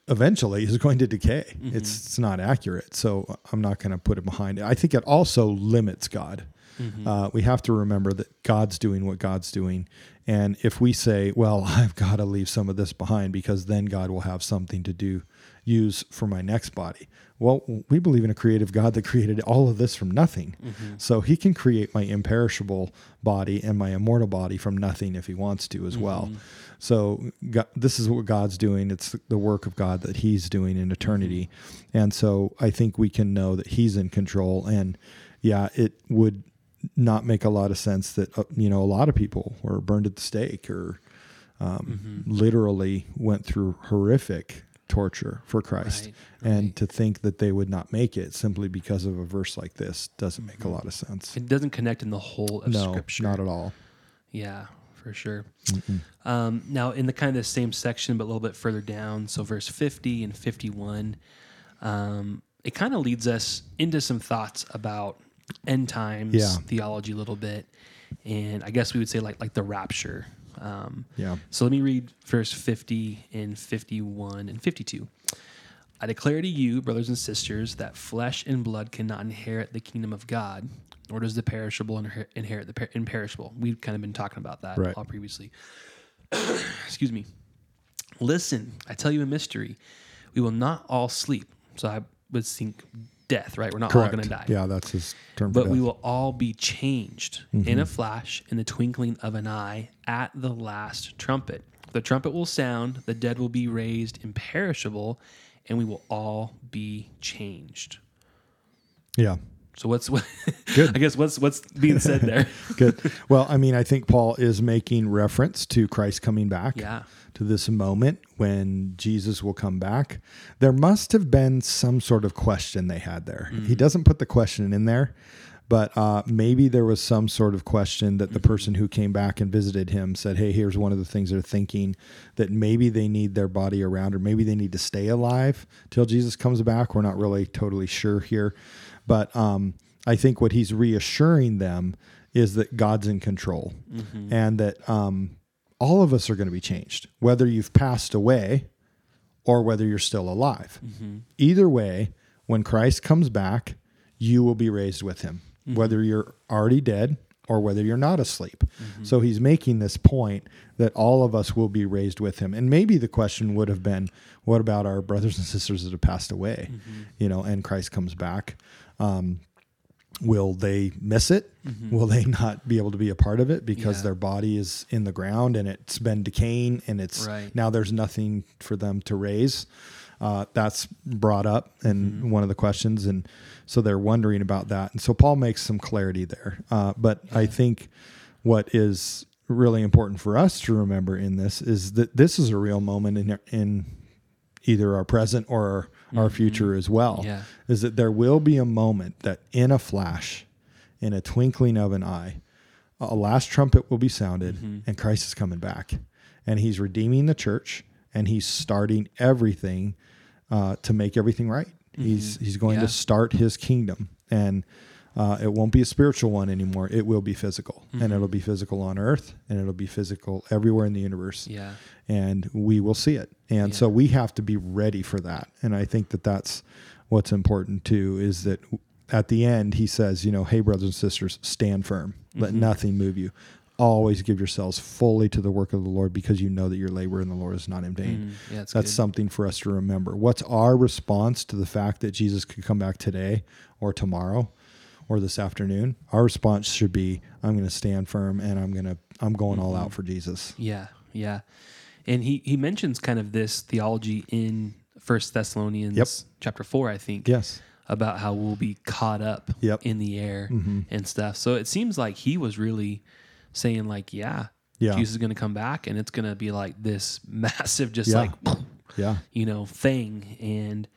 eventually 0.07 0.63
is 0.63 0.77
going 0.85 0.97
to 0.99 1.07
decay. 1.07 1.45
Mm-hmm. 1.49 1.77
It's 1.77 2.05
it's 2.05 2.19
not 2.19 2.39
accurate. 2.39 2.95
So 2.95 3.37
I'm 3.51 3.61
not 3.61 3.79
going 3.79 3.91
to 3.91 3.97
put 3.97 4.17
it 4.17 4.25
behind 4.25 4.59
it. 4.59 4.65
I 4.65 4.73
think 4.73 4.93
it 4.93 5.03
also 5.03 5.47
limits 5.47 6.07
God. 6.07 6.45
Mm-hmm. 6.79 7.07
Uh, 7.07 7.29
we 7.33 7.41
have 7.41 7.61
to 7.63 7.73
remember 7.73 8.13
that 8.13 8.43
God's 8.43 8.79
doing 8.79 9.05
what 9.05 9.19
God's 9.19 9.51
doing. 9.51 9.87
And 10.25 10.57
if 10.61 10.79
we 10.79 10.93
say, 10.93 11.33
well, 11.35 11.63
I've 11.67 11.95
got 11.95 12.17
to 12.17 12.25
leave 12.25 12.49
some 12.49 12.69
of 12.69 12.75
this 12.75 12.93
behind 12.93 13.33
because 13.33 13.65
then 13.65 13.85
God 13.85 14.09
will 14.09 14.21
have 14.21 14.43
something 14.43 14.83
to 14.83 14.93
do, 14.93 15.23
use 15.63 16.03
for 16.09 16.27
my 16.27 16.41
next 16.41 16.75
body. 16.75 17.07
Well, 17.39 17.63
we 17.89 17.99
believe 17.99 18.25
in 18.25 18.29
a 18.29 18.35
creative 18.35 18.71
God 18.73 18.93
that 18.95 19.05
created 19.05 19.39
all 19.41 19.69
of 19.69 19.77
this 19.77 19.95
from 19.95 20.11
nothing. 20.11 20.55
So 20.97 21.21
he 21.21 21.37
can 21.37 21.53
create 21.53 21.93
my 21.93 22.01
imperishable 22.03 22.91
body 23.23 23.61
and 23.63 23.77
my 23.77 23.91
immortal 23.91 24.27
body 24.27 24.57
from 24.57 24.75
nothing 24.77 25.15
if 25.15 25.27
he 25.27 25.33
wants 25.33 25.67
to 25.69 25.85
as 25.87 25.97
well. 25.97 26.29
So 26.79 27.31
God, 27.49 27.67
this 27.75 27.99
is 27.99 28.09
what 28.09 28.25
God's 28.25 28.57
doing. 28.57 28.91
It's 28.91 29.15
the 29.29 29.37
work 29.37 29.65
of 29.65 29.75
God 29.75 30.01
that 30.01 30.17
he's 30.17 30.49
doing 30.49 30.77
in 30.77 30.91
eternity. 30.91 31.49
And 31.93 32.13
so 32.13 32.55
I 32.59 32.69
think 32.71 32.97
we 32.97 33.09
can 33.09 33.33
know 33.33 33.55
that 33.55 33.67
he's 33.67 33.95
in 33.97 34.09
control. 34.09 34.65
And 34.67 34.97
yeah, 35.41 35.69
it 35.75 35.93
would 36.09 36.43
not 36.95 37.25
make 37.25 37.43
a 37.43 37.49
lot 37.49 37.71
of 37.71 37.77
sense 37.77 38.13
that, 38.13 38.37
uh, 38.37 38.43
you 38.55 38.69
know, 38.69 38.81
a 38.81 38.85
lot 38.85 39.09
of 39.09 39.15
people 39.15 39.55
were 39.61 39.81
burned 39.81 40.05
at 40.05 40.15
the 40.15 40.21
stake 40.21 40.69
or 40.69 40.99
um, 41.59 42.23
literally 42.25 43.05
went 43.17 43.45
through 43.45 43.75
horrific 43.83 44.63
torture 44.89 45.41
for 45.45 45.61
Christ. 45.61 46.05
Right, 46.05 46.13
And 46.51 46.75
to 46.75 46.85
think 46.85 47.21
that 47.21 47.37
they 47.37 47.51
would 47.53 47.69
not 47.69 47.93
make 47.93 48.17
it 48.17 48.33
simply 48.33 48.67
because 48.67 49.05
of 49.05 49.17
a 49.17 49.23
verse 49.23 49.57
like 49.57 49.75
this 49.75 50.09
doesn't 50.17 50.45
make 50.45 50.65
a 50.65 50.67
lot 50.67 50.85
of 50.85 50.93
sense. 50.93 51.37
It 51.37 51.47
doesn't 51.47 51.69
connect 51.69 52.01
in 52.03 52.09
the 52.09 52.19
whole 52.19 52.61
of 52.63 52.73
No, 52.73 52.91
scripture. 52.91 53.23
not 53.23 53.39
at 53.39 53.47
all. 53.47 53.71
Yeah, 54.31 54.65
for 54.95 55.13
sure. 55.13 55.45
Um, 56.25 56.63
now, 56.67 56.91
in 56.91 57.05
the 57.05 57.13
kind 57.13 57.29
of 57.29 57.35
the 57.35 57.43
same 57.43 57.71
section, 57.71 58.17
but 58.17 58.25
a 58.25 58.27
little 58.27 58.39
bit 58.41 58.55
further 58.55 58.81
down, 58.81 59.27
so 59.27 59.43
verse 59.43 59.67
50 59.67 60.23
and 60.25 60.35
51, 60.35 61.15
um, 61.81 62.41
it 62.63 62.75
kind 62.75 62.93
of 62.93 63.01
leads 63.01 63.27
us 63.27 63.61
into 63.77 64.01
some 64.01 64.19
thoughts 64.19 64.65
about 64.71 65.17
end 65.65 65.87
times 65.89 66.35
Yeah. 66.35 66.49
theology 66.67 67.13
a 67.13 67.15
little 67.15 67.35
bit. 67.37 67.65
And 68.25 68.63
I 68.63 68.69
guess 68.71 68.93
we 68.93 68.99
would 68.99 69.09
say 69.09 69.19
like 69.19 69.39
like 69.39 69.53
the 69.53 69.63
rapture. 69.63 70.25
Um, 70.59 71.05
Yeah. 71.15 71.37
so 71.49 71.65
let 71.65 71.71
me 71.71 71.81
read 71.81 72.11
verse 72.25 72.51
50 72.51 73.25
and 73.33 73.57
51 73.57 74.49
and 74.49 74.61
52. 74.61 75.07
I 76.01 76.05
declare 76.07 76.41
to 76.41 76.47
you, 76.47 76.81
brothers 76.81 77.09
and 77.09 77.17
sisters, 77.17 77.75
that 77.75 77.97
flesh 77.97 78.45
and 78.45 78.63
blood 78.63 78.91
cannot 78.91 79.21
inherit 79.21 79.73
the 79.73 79.79
kingdom 79.81 80.13
of 80.13 80.27
God, 80.27 80.69
nor 81.09 81.19
does 81.19 81.35
the 81.35 81.43
perishable 81.43 81.97
inherit 82.35 82.67
the 82.67 82.73
per- 82.73 82.89
imperishable. 82.93 83.53
We've 83.59 83.81
kind 83.81 83.95
of 83.95 84.01
been 84.01 84.13
talking 84.13 84.37
about 84.39 84.61
that 84.61 84.77
Right. 84.77 84.93
all 84.95 85.03
previously. 85.05 85.51
Excuse 86.85 87.11
me. 87.11 87.25
Listen, 88.19 88.73
I 88.87 88.93
tell 88.93 89.11
you 89.11 89.21
a 89.21 89.25
mystery. 89.25 89.77
We 90.35 90.41
will 90.41 90.51
not 90.51 90.85
all 90.89 91.09
sleep. 91.09 91.53
So 91.75 91.87
I 91.89 92.01
would 92.31 92.45
think 92.45 92.83
death, 93.29 93.57
right? 93.57 93.71
We're 93.71 93.79
not 93.79 93.95
all 93.95 94.07
going 94.07 94.23
to 94.23 94.27
die. 94.27 94.43
Yeah, 94.49 94.65
that's 94.65 94.91
his 94.91 95.15
term 95.37 95.53
for 95.53 95.61
But 95.61 95.69
we 95.69 95.79
will 95.79 95.99
all 96.03 96.33
be 96.33 96.53
changed 96.53 97.43
in 97.53 97.79
a 97.79 97.83
mm-hmm. 97.83 97.83
flash, 97.83 98.43
in 98.49 98.57
the 98.57 98.65
twinkling 98.65 99.17
of 99.21 99.35
an 99.35 99.47
eye, 99.47 99.89
at 100.05 100.31
the 100.35 100.49
last 100.49 101.17
trumpet. 101.17 101.63
The 101.93 102.01
trumpet 102.01 102.31
will 102.31 102.45
sound, 102.45 103.03
the 103.05 103.13
dead 103.13 103.39
will 103.39 103.49
be 103.49 103.67
raised 103.67 104.19
imperishable, 104.23 105.21
and 105.69 105.77
we 105.77 105.85
will 105.85 106.03
all 106.09 106.55
be 106.69 107.09
changed. 107.21 107.99
Yeah. 109.15 109.37
So 109.77 109.87
what's 109.87 110.09
what? 110.09 110.25
Good. 110.75 110.95
I 110.95 110.99
guess 110.99 111.15
what's 111.15 111.39
what's 111.39 111.61
being 111.61 111.99
said 111.99 112.21
there? 112.21 112.47
Good. 112.77 112.99
Well, 113.29 113.45
I 113.49 113.57
mean, 113.57 113.75
I 113.75 113.83
think 113.83 114.07
Paul 114.07 114.35
is 114.35 114.61
making 114.61 115.07
reference 115.09 115.65
to 115.67 115.87
Christ 115.87 116.21
coming 116.21 116.49
back. 116.49 116.75
Yeah. 116.75 117.03
To 117.39 117.45
this 117.45 117.69
moment 117.69 118.19
when 118.35 118.95
Jesus 118.97 119.41
will 119.41 119.53
come 119.53 119.79
back. 119.79 120.19
There 120.59 120.73
must 120.73 121.13
have 121.13 121.31
been 121.31 121.61
some 121.61 122.01
sort 122.01 122.25
of 122.25 122.33
question 122.33 122.87
they 122.89 122.99
had 122.99 123.25
there. 123.25 123.49
He 123.65 123.75
doesn't 123.75 124.03
put 124.03 124.19
the 124.19 124.25
question 124.25 124.73
in 124.73 124.83
there, 124.83 125.15
but 125.69 125.95
uh, 125.95 126.23
maybe 126.25 126.67
there 126.67 126.83
was 126.83 126.99
some 126.99 127.29
sort 127.29 127.55
of 127.55 127.63
question 127.63 128.17
that 128.17 128.33
the 128.33 128.41
person 128.41 128.73
who 128.75 128.89
came 128.89 129.13
back 129.13 129.39
and 129.39 129.49
visited 129.49 129.91
him 129.91 130.15
said, 130.15 130.35
Hey, 130.35 130.51
here's 130.51 130.77
one 130.77 130.91
of 130.91 130.97
the 130.97 131.05
things 131.05 131.29
they're 131.29 131.41
thinking 131.41 131.95
that 132.35 132.49
maybe 132.51 132.89
they 132.89 133.07
need 133.07 133.35
their 133.35 133.47
body 133.47 133.81
around, 133.83 134.13
or 134.15 134.19
maybe 134.19 134.43
they 134.43 134.55
need 134.55 134.73
to 134.73 134.77
stay 134.77 135.07
alive 135.07 135.65
till 135.89 136.05
Jesus 136.05 136.35
comes 136.35 136.61
back. 136.61 136.93
We're 136.93 137.03
not 137.03 137.17
really 137.17 137.45
totally 137.45 137.87
sure 137.87 138.19
here. 138.19 138.53
But 139.07 139.33
um, 139.33 139.75
I 140.05 140.17
think 140.17 140.41
what 140.41 140.51
he's 140.51 140.73
reassuring 140.73 141.59
them 141.59 141.95
is 142.33 142.55
that 142.55 142.75
God's 142.75 143.07
in 143.07 143.21
control 143.21 143.73
and 144.29 144.59
that 144.59 144.89
um, 144.89 145.37
all 145.79 146.03
of 146.03 146.13
us 146.13 146.29
are 146.29 146.35
going 146.35 146.47
to 146.47 146.51
be 146.51 146.59
changed, 146.59 147.07
whether 147.19 147.47
you've 147.47 147.73
passed 147.73 148.13
away 148.13 148.67
or 149.45 149.63
whether 149.63 149.85
you're 149.85 149.97
still 149.97 150.29
alive. 150.29 150.79
Mm-hmm. 150.85 151.19
Either 151.37 151.67
way, 151.69 152.13
when 152.45 152.63
Christ 152.63 153.01
comes 153.01 153.29
back, 153.29 153.75
you 154.17 154.43
will 154.43 154.55
be 154.55 154.69
raised 154.69 155.01
with 155.01 155.21
him, 155.21 155.41
mm-hmm. 155.67 155.79
whether 155.79 156.03
you're 156.03 156.35
already 156.49 156.81
dead 156.81 157.17
or 157.47 157.61
whether 157.61 157.81
you're 157.81 157.97
not 157.97 158.19
asleep. 158.19 158.63
Mm-hmm. 158.63 159.05
So 159.05 159.21
he's 159.21 159.39
making 159.39 159.79
this 159.79 159.97
point 159.97 160.47
that 160.77 160.93
all 160.93 161.23
of 161.23 161.33
us 161.33 161.55
will 161.55 161.69
be 161.69 161.85
raised 161.85 162.19
with 162.19 162.39
him. 162.39 162.53
And 162.53 162.69
maybe 162.69 162.97
the 162.97 163.07
question 163.07 163.55
would 163.55 163.69
have 163.69 163.81
been, 163.81 164.09
what 164.43 164.61
about 164.61 164.85
our 164.85 165.01
brothers 165.01 165.37
and 165.37 165.47
sisters 165.47 165.83
that 165.83 165.91
have 165.91 166.01
passed 166.01 166.31
away? 166.31 166.69
You 167.17 167.29
know, 167.29 167.41
and 167.43 167.63
Christ 167.63 167.91
comes 167.91 168.13
back. 168.13 168.61
Um, 168.99 169.39
will 170.21 170.53
they 170.53 170.91
miss 170.99 171.31
it? 171.31 171.51
Will 171.91 172.07
they 172.07 172.25
not 172.25 172.67
be 172.67 172.77
able 172.77 172.91
to 172.91 172.97
be 172.97 173.09
a 173.09 173.15
part 173.15 173.39
of 173.39 173.49
it 173.49 173.65
because 173.65 173.97
Yeah. 173.97 174.03
their 174.03 174.15
body 174.15 174.57
is 174.57 174.85
in 174.89 175.03
the 175.03 175.11
ground 175.11 175.55
and 175.55 175.67
it's 175.67 175.99
been 175.99 176.23
decaying 176.23 176.81
and 176.87 176.99
it's 176.99 177.25
Right. 177.27 177.53
now 177.55 177.69
there's 177.69 177.91
nothing 177.93 178.43
for 178.59 178.75
them 178.75 179.01
to 179.03 179.15
raise? 179.15 179.65
Uh, 180.21 180.45
that's 180.53 180.85
brought 181.05 181.45
up 181.45 181.75
in 181.85 182.29
one 182.29 182.43
of 182.43 182.49
the 182.49 182.55
questions, 182.55 183.05
and 183.05 183.25
so 183.65 183.79
they're 183.79 183.97
wondering 183.97 184.41
about 184.41 184.67
that. 184.67 184.91
And 184.91 184.99
so 184.99 185.13
Paul 185.13 185.37
makes 185.37 185.61
some 185.61 185.79
clarity 185.79 186.25
there. 186.25 186.61
Uh, 186.69 186.91
but 186.97 187.21
I 187.31 187.45
think 187.45 187.87
what 188.43 188.67
is 188.75 189.25
really 189.47 189.81
important 189.81 190.19
for 190.19 190.37
us 190.37 190.59
to 190.61 190.73
remember 190.73 191.17
in 191.17 191.37
this 191.37 191.61
is 191.61 191.93
that 191.93 192.17
this 192.17 192.37
is 192.37 192.49
a 192.49 192.57
real 192.57 192.81
moment 192.81 193.17
in 193.17 193.39
in 193.51 193.85
either 194.65 194.93
our 194.93 195.05
present 195.05 195.45
or 195.49 195.89
our, 196.15 196.23
our 196.23 196.29
future 196.29 196.73
as 196.73 196.89
well. 196.89 197.21
Yeah. 197.23 197.43
Is 197.67 197.81
that 197.81 197.95
there 197.95 198.11
will 198.11 198.39
be 198.39 198.57
a 198.57 198.65
moment 198.65 199.19
that 199.19 199.41
in 199.51 199.71
a 199.71 199.79
flash, 199.79 200.45
in 200.99 201.13
a 201.13 201.21
twinkling 201.21 201.77
of 201.77 201.91
an 201.91 202.03
eye, 202.03 202.41
a 202.99 203.15
last 203.15 203.49
trumpet 203.49 203.89
will 203.89 203.97
be 203.97 204.09
sounded 204.09 204.55
mm-hmm. 204.55 204.79
and 204.85 204.97
Christ 204.97 205.27
is 205.27 205.33
coming 205.33 205.59
back. 205.59 205.93
And 206.45 206.59
he's 206.59 206.79
redeeming 206.79 207.27
the 207.27 207.35
church 207.35 207.83
and 208.13 208.27
he's 208.27 208.45
starting 208.45 209.07
everything 209.19 209.95
uh, 210.51 210.75
to 210.81 210.93
make 210.93 211.15
everything 211.15 211.49
right. 211.49 211.67
Mm-hmm. 211.67 212.03
He's 212.03 212.37
he's 212.37 212.57
going 212.57 212.75
Yeah. 212.75 212.81
to 212.81 212.87
start 212.87 213.33
his 213.33 213.55
kingdom. 213.55 214.09
And 214.31 214.65
Uh, 215.15 215.37
it 215.41 215.51
won't 215.53 215.71
be 215.71 215.81
a 215.81 215.85
spiritual 215.85 216.31
one 216.31 216.49
anymore. 216.49 216.87
It 216.91 217.05
will 217.05 217.21
be 217.21 217.33
physical, 217.33 217.83
and 217.91 218.01
Mhm. 218.03 218.11
it'll 218.15 218.27
be 218.27 218.39
physical 218.39 218.81
on 218.81 218.97
Earth, 218.97 219.33
and 219.49 219.59
it'll 219.59 219.73
be 219.73 219.87
physical 219.87 220.45
everywhere 220.51 220.85
in 220.85 220.93
the 220.93 221.01
universe 221.01 221.47
Yeah. 221.47 221.73
and 222.07 222.49
we 222.53 222.79
will 222.79 222.93
see 222.93 223.15
it. 223.15 223.29
And 223.49 223.69
Yeah. 223.73 223.75
so 223.77 223.89
we 223.89 224.07
have 224.07 224.33
to 224.35 224.41
be 224.41 224.55
ready 224.55 225.01
for 225.01 225.19
that. 225.21 225.49
And 225.61 225.75
I 225.75 225.85
think 225.85 226.09
that 226.09 226.23
that's 226.23 226.63
what's 227.09 227.31
important 227.31 227.83
too 227.85 228.17
is 228.19 228.43
that 228.43 228.59
at 229.11 229.27
the 229.27 229.43
end 229.45 229.73
he 229.75 229.87
says, 229.87 230.23
you 230.25 230.31
know, 230.31 230.43
hey 230.43 230.59
brothers 230.59 230.83
and 230.83 230.93
sisters, 230.93 231.39
stand 231.41 231.85
firm. 231.85 232.13
Let 232.35 232.53
Mhm. 232.53 232.57
nothing 232.59 232.97
move 232.97 233.17
you. 233.17 233.31
Always 233.77 234.21
give 234.21 234.39
yourselves 234.39 234.77
fully 234.77 235.29
to 235.29 235.41
the 235.41 235.51
work 235.51 235.71
of 235.73 235.83
the 235.83 235.89
Lord 235.89 236.11
because 236.13 236.41
you 236.41 236.49
know 236.49 236.67
that 236.69 236.75
your 236.77 236.89
labor 236.89 237.21
in 237.21 237.29
the 237.29 237.35
Lord 237.35 237.55
is 237.55 237.67
not 237.67 237.83
in 237.83 237.93
vain. 237.95 238.17
Mm, 238.17 238.29
yeah, 238.51 238.57
that's, 238.59 238.73
That's 238.73 238.91
good. 238.91 238.95
something 238.95 239.29
for 239.29 239.47
us 239.47 239.57
to 239.59 239.71
remember. 239.71 240.15
What's 240.15 240.41
our 240.43 240.75
response 240.77 241.43
to 241.45 241.55
the 241.55 241.65
fact 241.65 242.01
that 242.01 242.11
Jesus 242.11 242.43
could 242.45 242.63
come 242.63 242.77
back 242.77 242.97
today 242.97 243.43
or 243.79 243.93
tomorrow 243.93 244.49
or 245.09 245.19
this 245.19 245.37
afternoon? 245.37 245.97
Our 246.13 246.23
response 246.23 246.71
should 246.71 246.93
be 246.93 247.21
I'm 247.43 247.53
going 247.53 247.65
to 247.65 247.69
stand 247.73 248.07
firm 248.07 248.39
and 248.39 248.57
I'm 248.57 248.71
going 248.71 248.85
to 248.85 248.97
I'm 249.19 249.33
going 249.33 249.59
all 249.59 249.75
out 249.75 249.91
for 249.91 250.01
Jesus. 250.03 250.53
Yeah, 250.57 250.87
yeah. 251.11 251.41
And 252.07 252.23
he 252.23 252.41
he 252.45 252.55
mentions 252.55 252.99
kind 252.99 253.19
of 253.19 253.33
this 253.33 253.59
theology 253.61 254.23
in 254.29 254.75
First 254.99 255.33
Thessalonians 255.33 255.97
Yep. 255.97 256.07
chapter 256.39 256.63
four, 256.63 256.89
I 256.89 256.97
think, 256.97 257.27
Yes. 257.27 257.61
about 257.87 258.19
how 258.19 258.33
we'll 258.33 258.55
be 258.55 258.75
caught 258.85 259.21
up 259.21 259.51
Yep. 259.59 259.81
in 259.83 259.97
the 259.97 260.19
air 260.19 260.47
Mhm. 260.51 260.85
and 260.89 261.05
stuff. 261.07 261.35
So 261.35 261.55
it 261.55 261.67
seems 261.67 261.97
like 261.97 262.15
he 262.15 262.37
was 262.37 262.57
really 262.57 263.01
saying 263.51 263.85
like, 263.85 264.13
yeah, 264.13 264.47
Yeah. 264.77 264.95
Jesus 264.95 265.11
is 265.11 265.17
going 265.17 265.31
to 265.31 265.35
come 265.35 265.53
back, 265.53 265.87
and 265.87 265.97
it's 265.97 266.11
going 266.11 266.29
to 266.29 266.35
be 266.35 266.51
like 266.51 266.81
this 266.81 267.19
massive, 267.27 267.91
just 267.91 268.09
Yeah. 268.11 268.17
like 268.19 268.31
Yeah. 268.97 269.17
you 269.33 269.45
know 269.45 269.65
thing, 269.65 270.37
and 270.39 270.87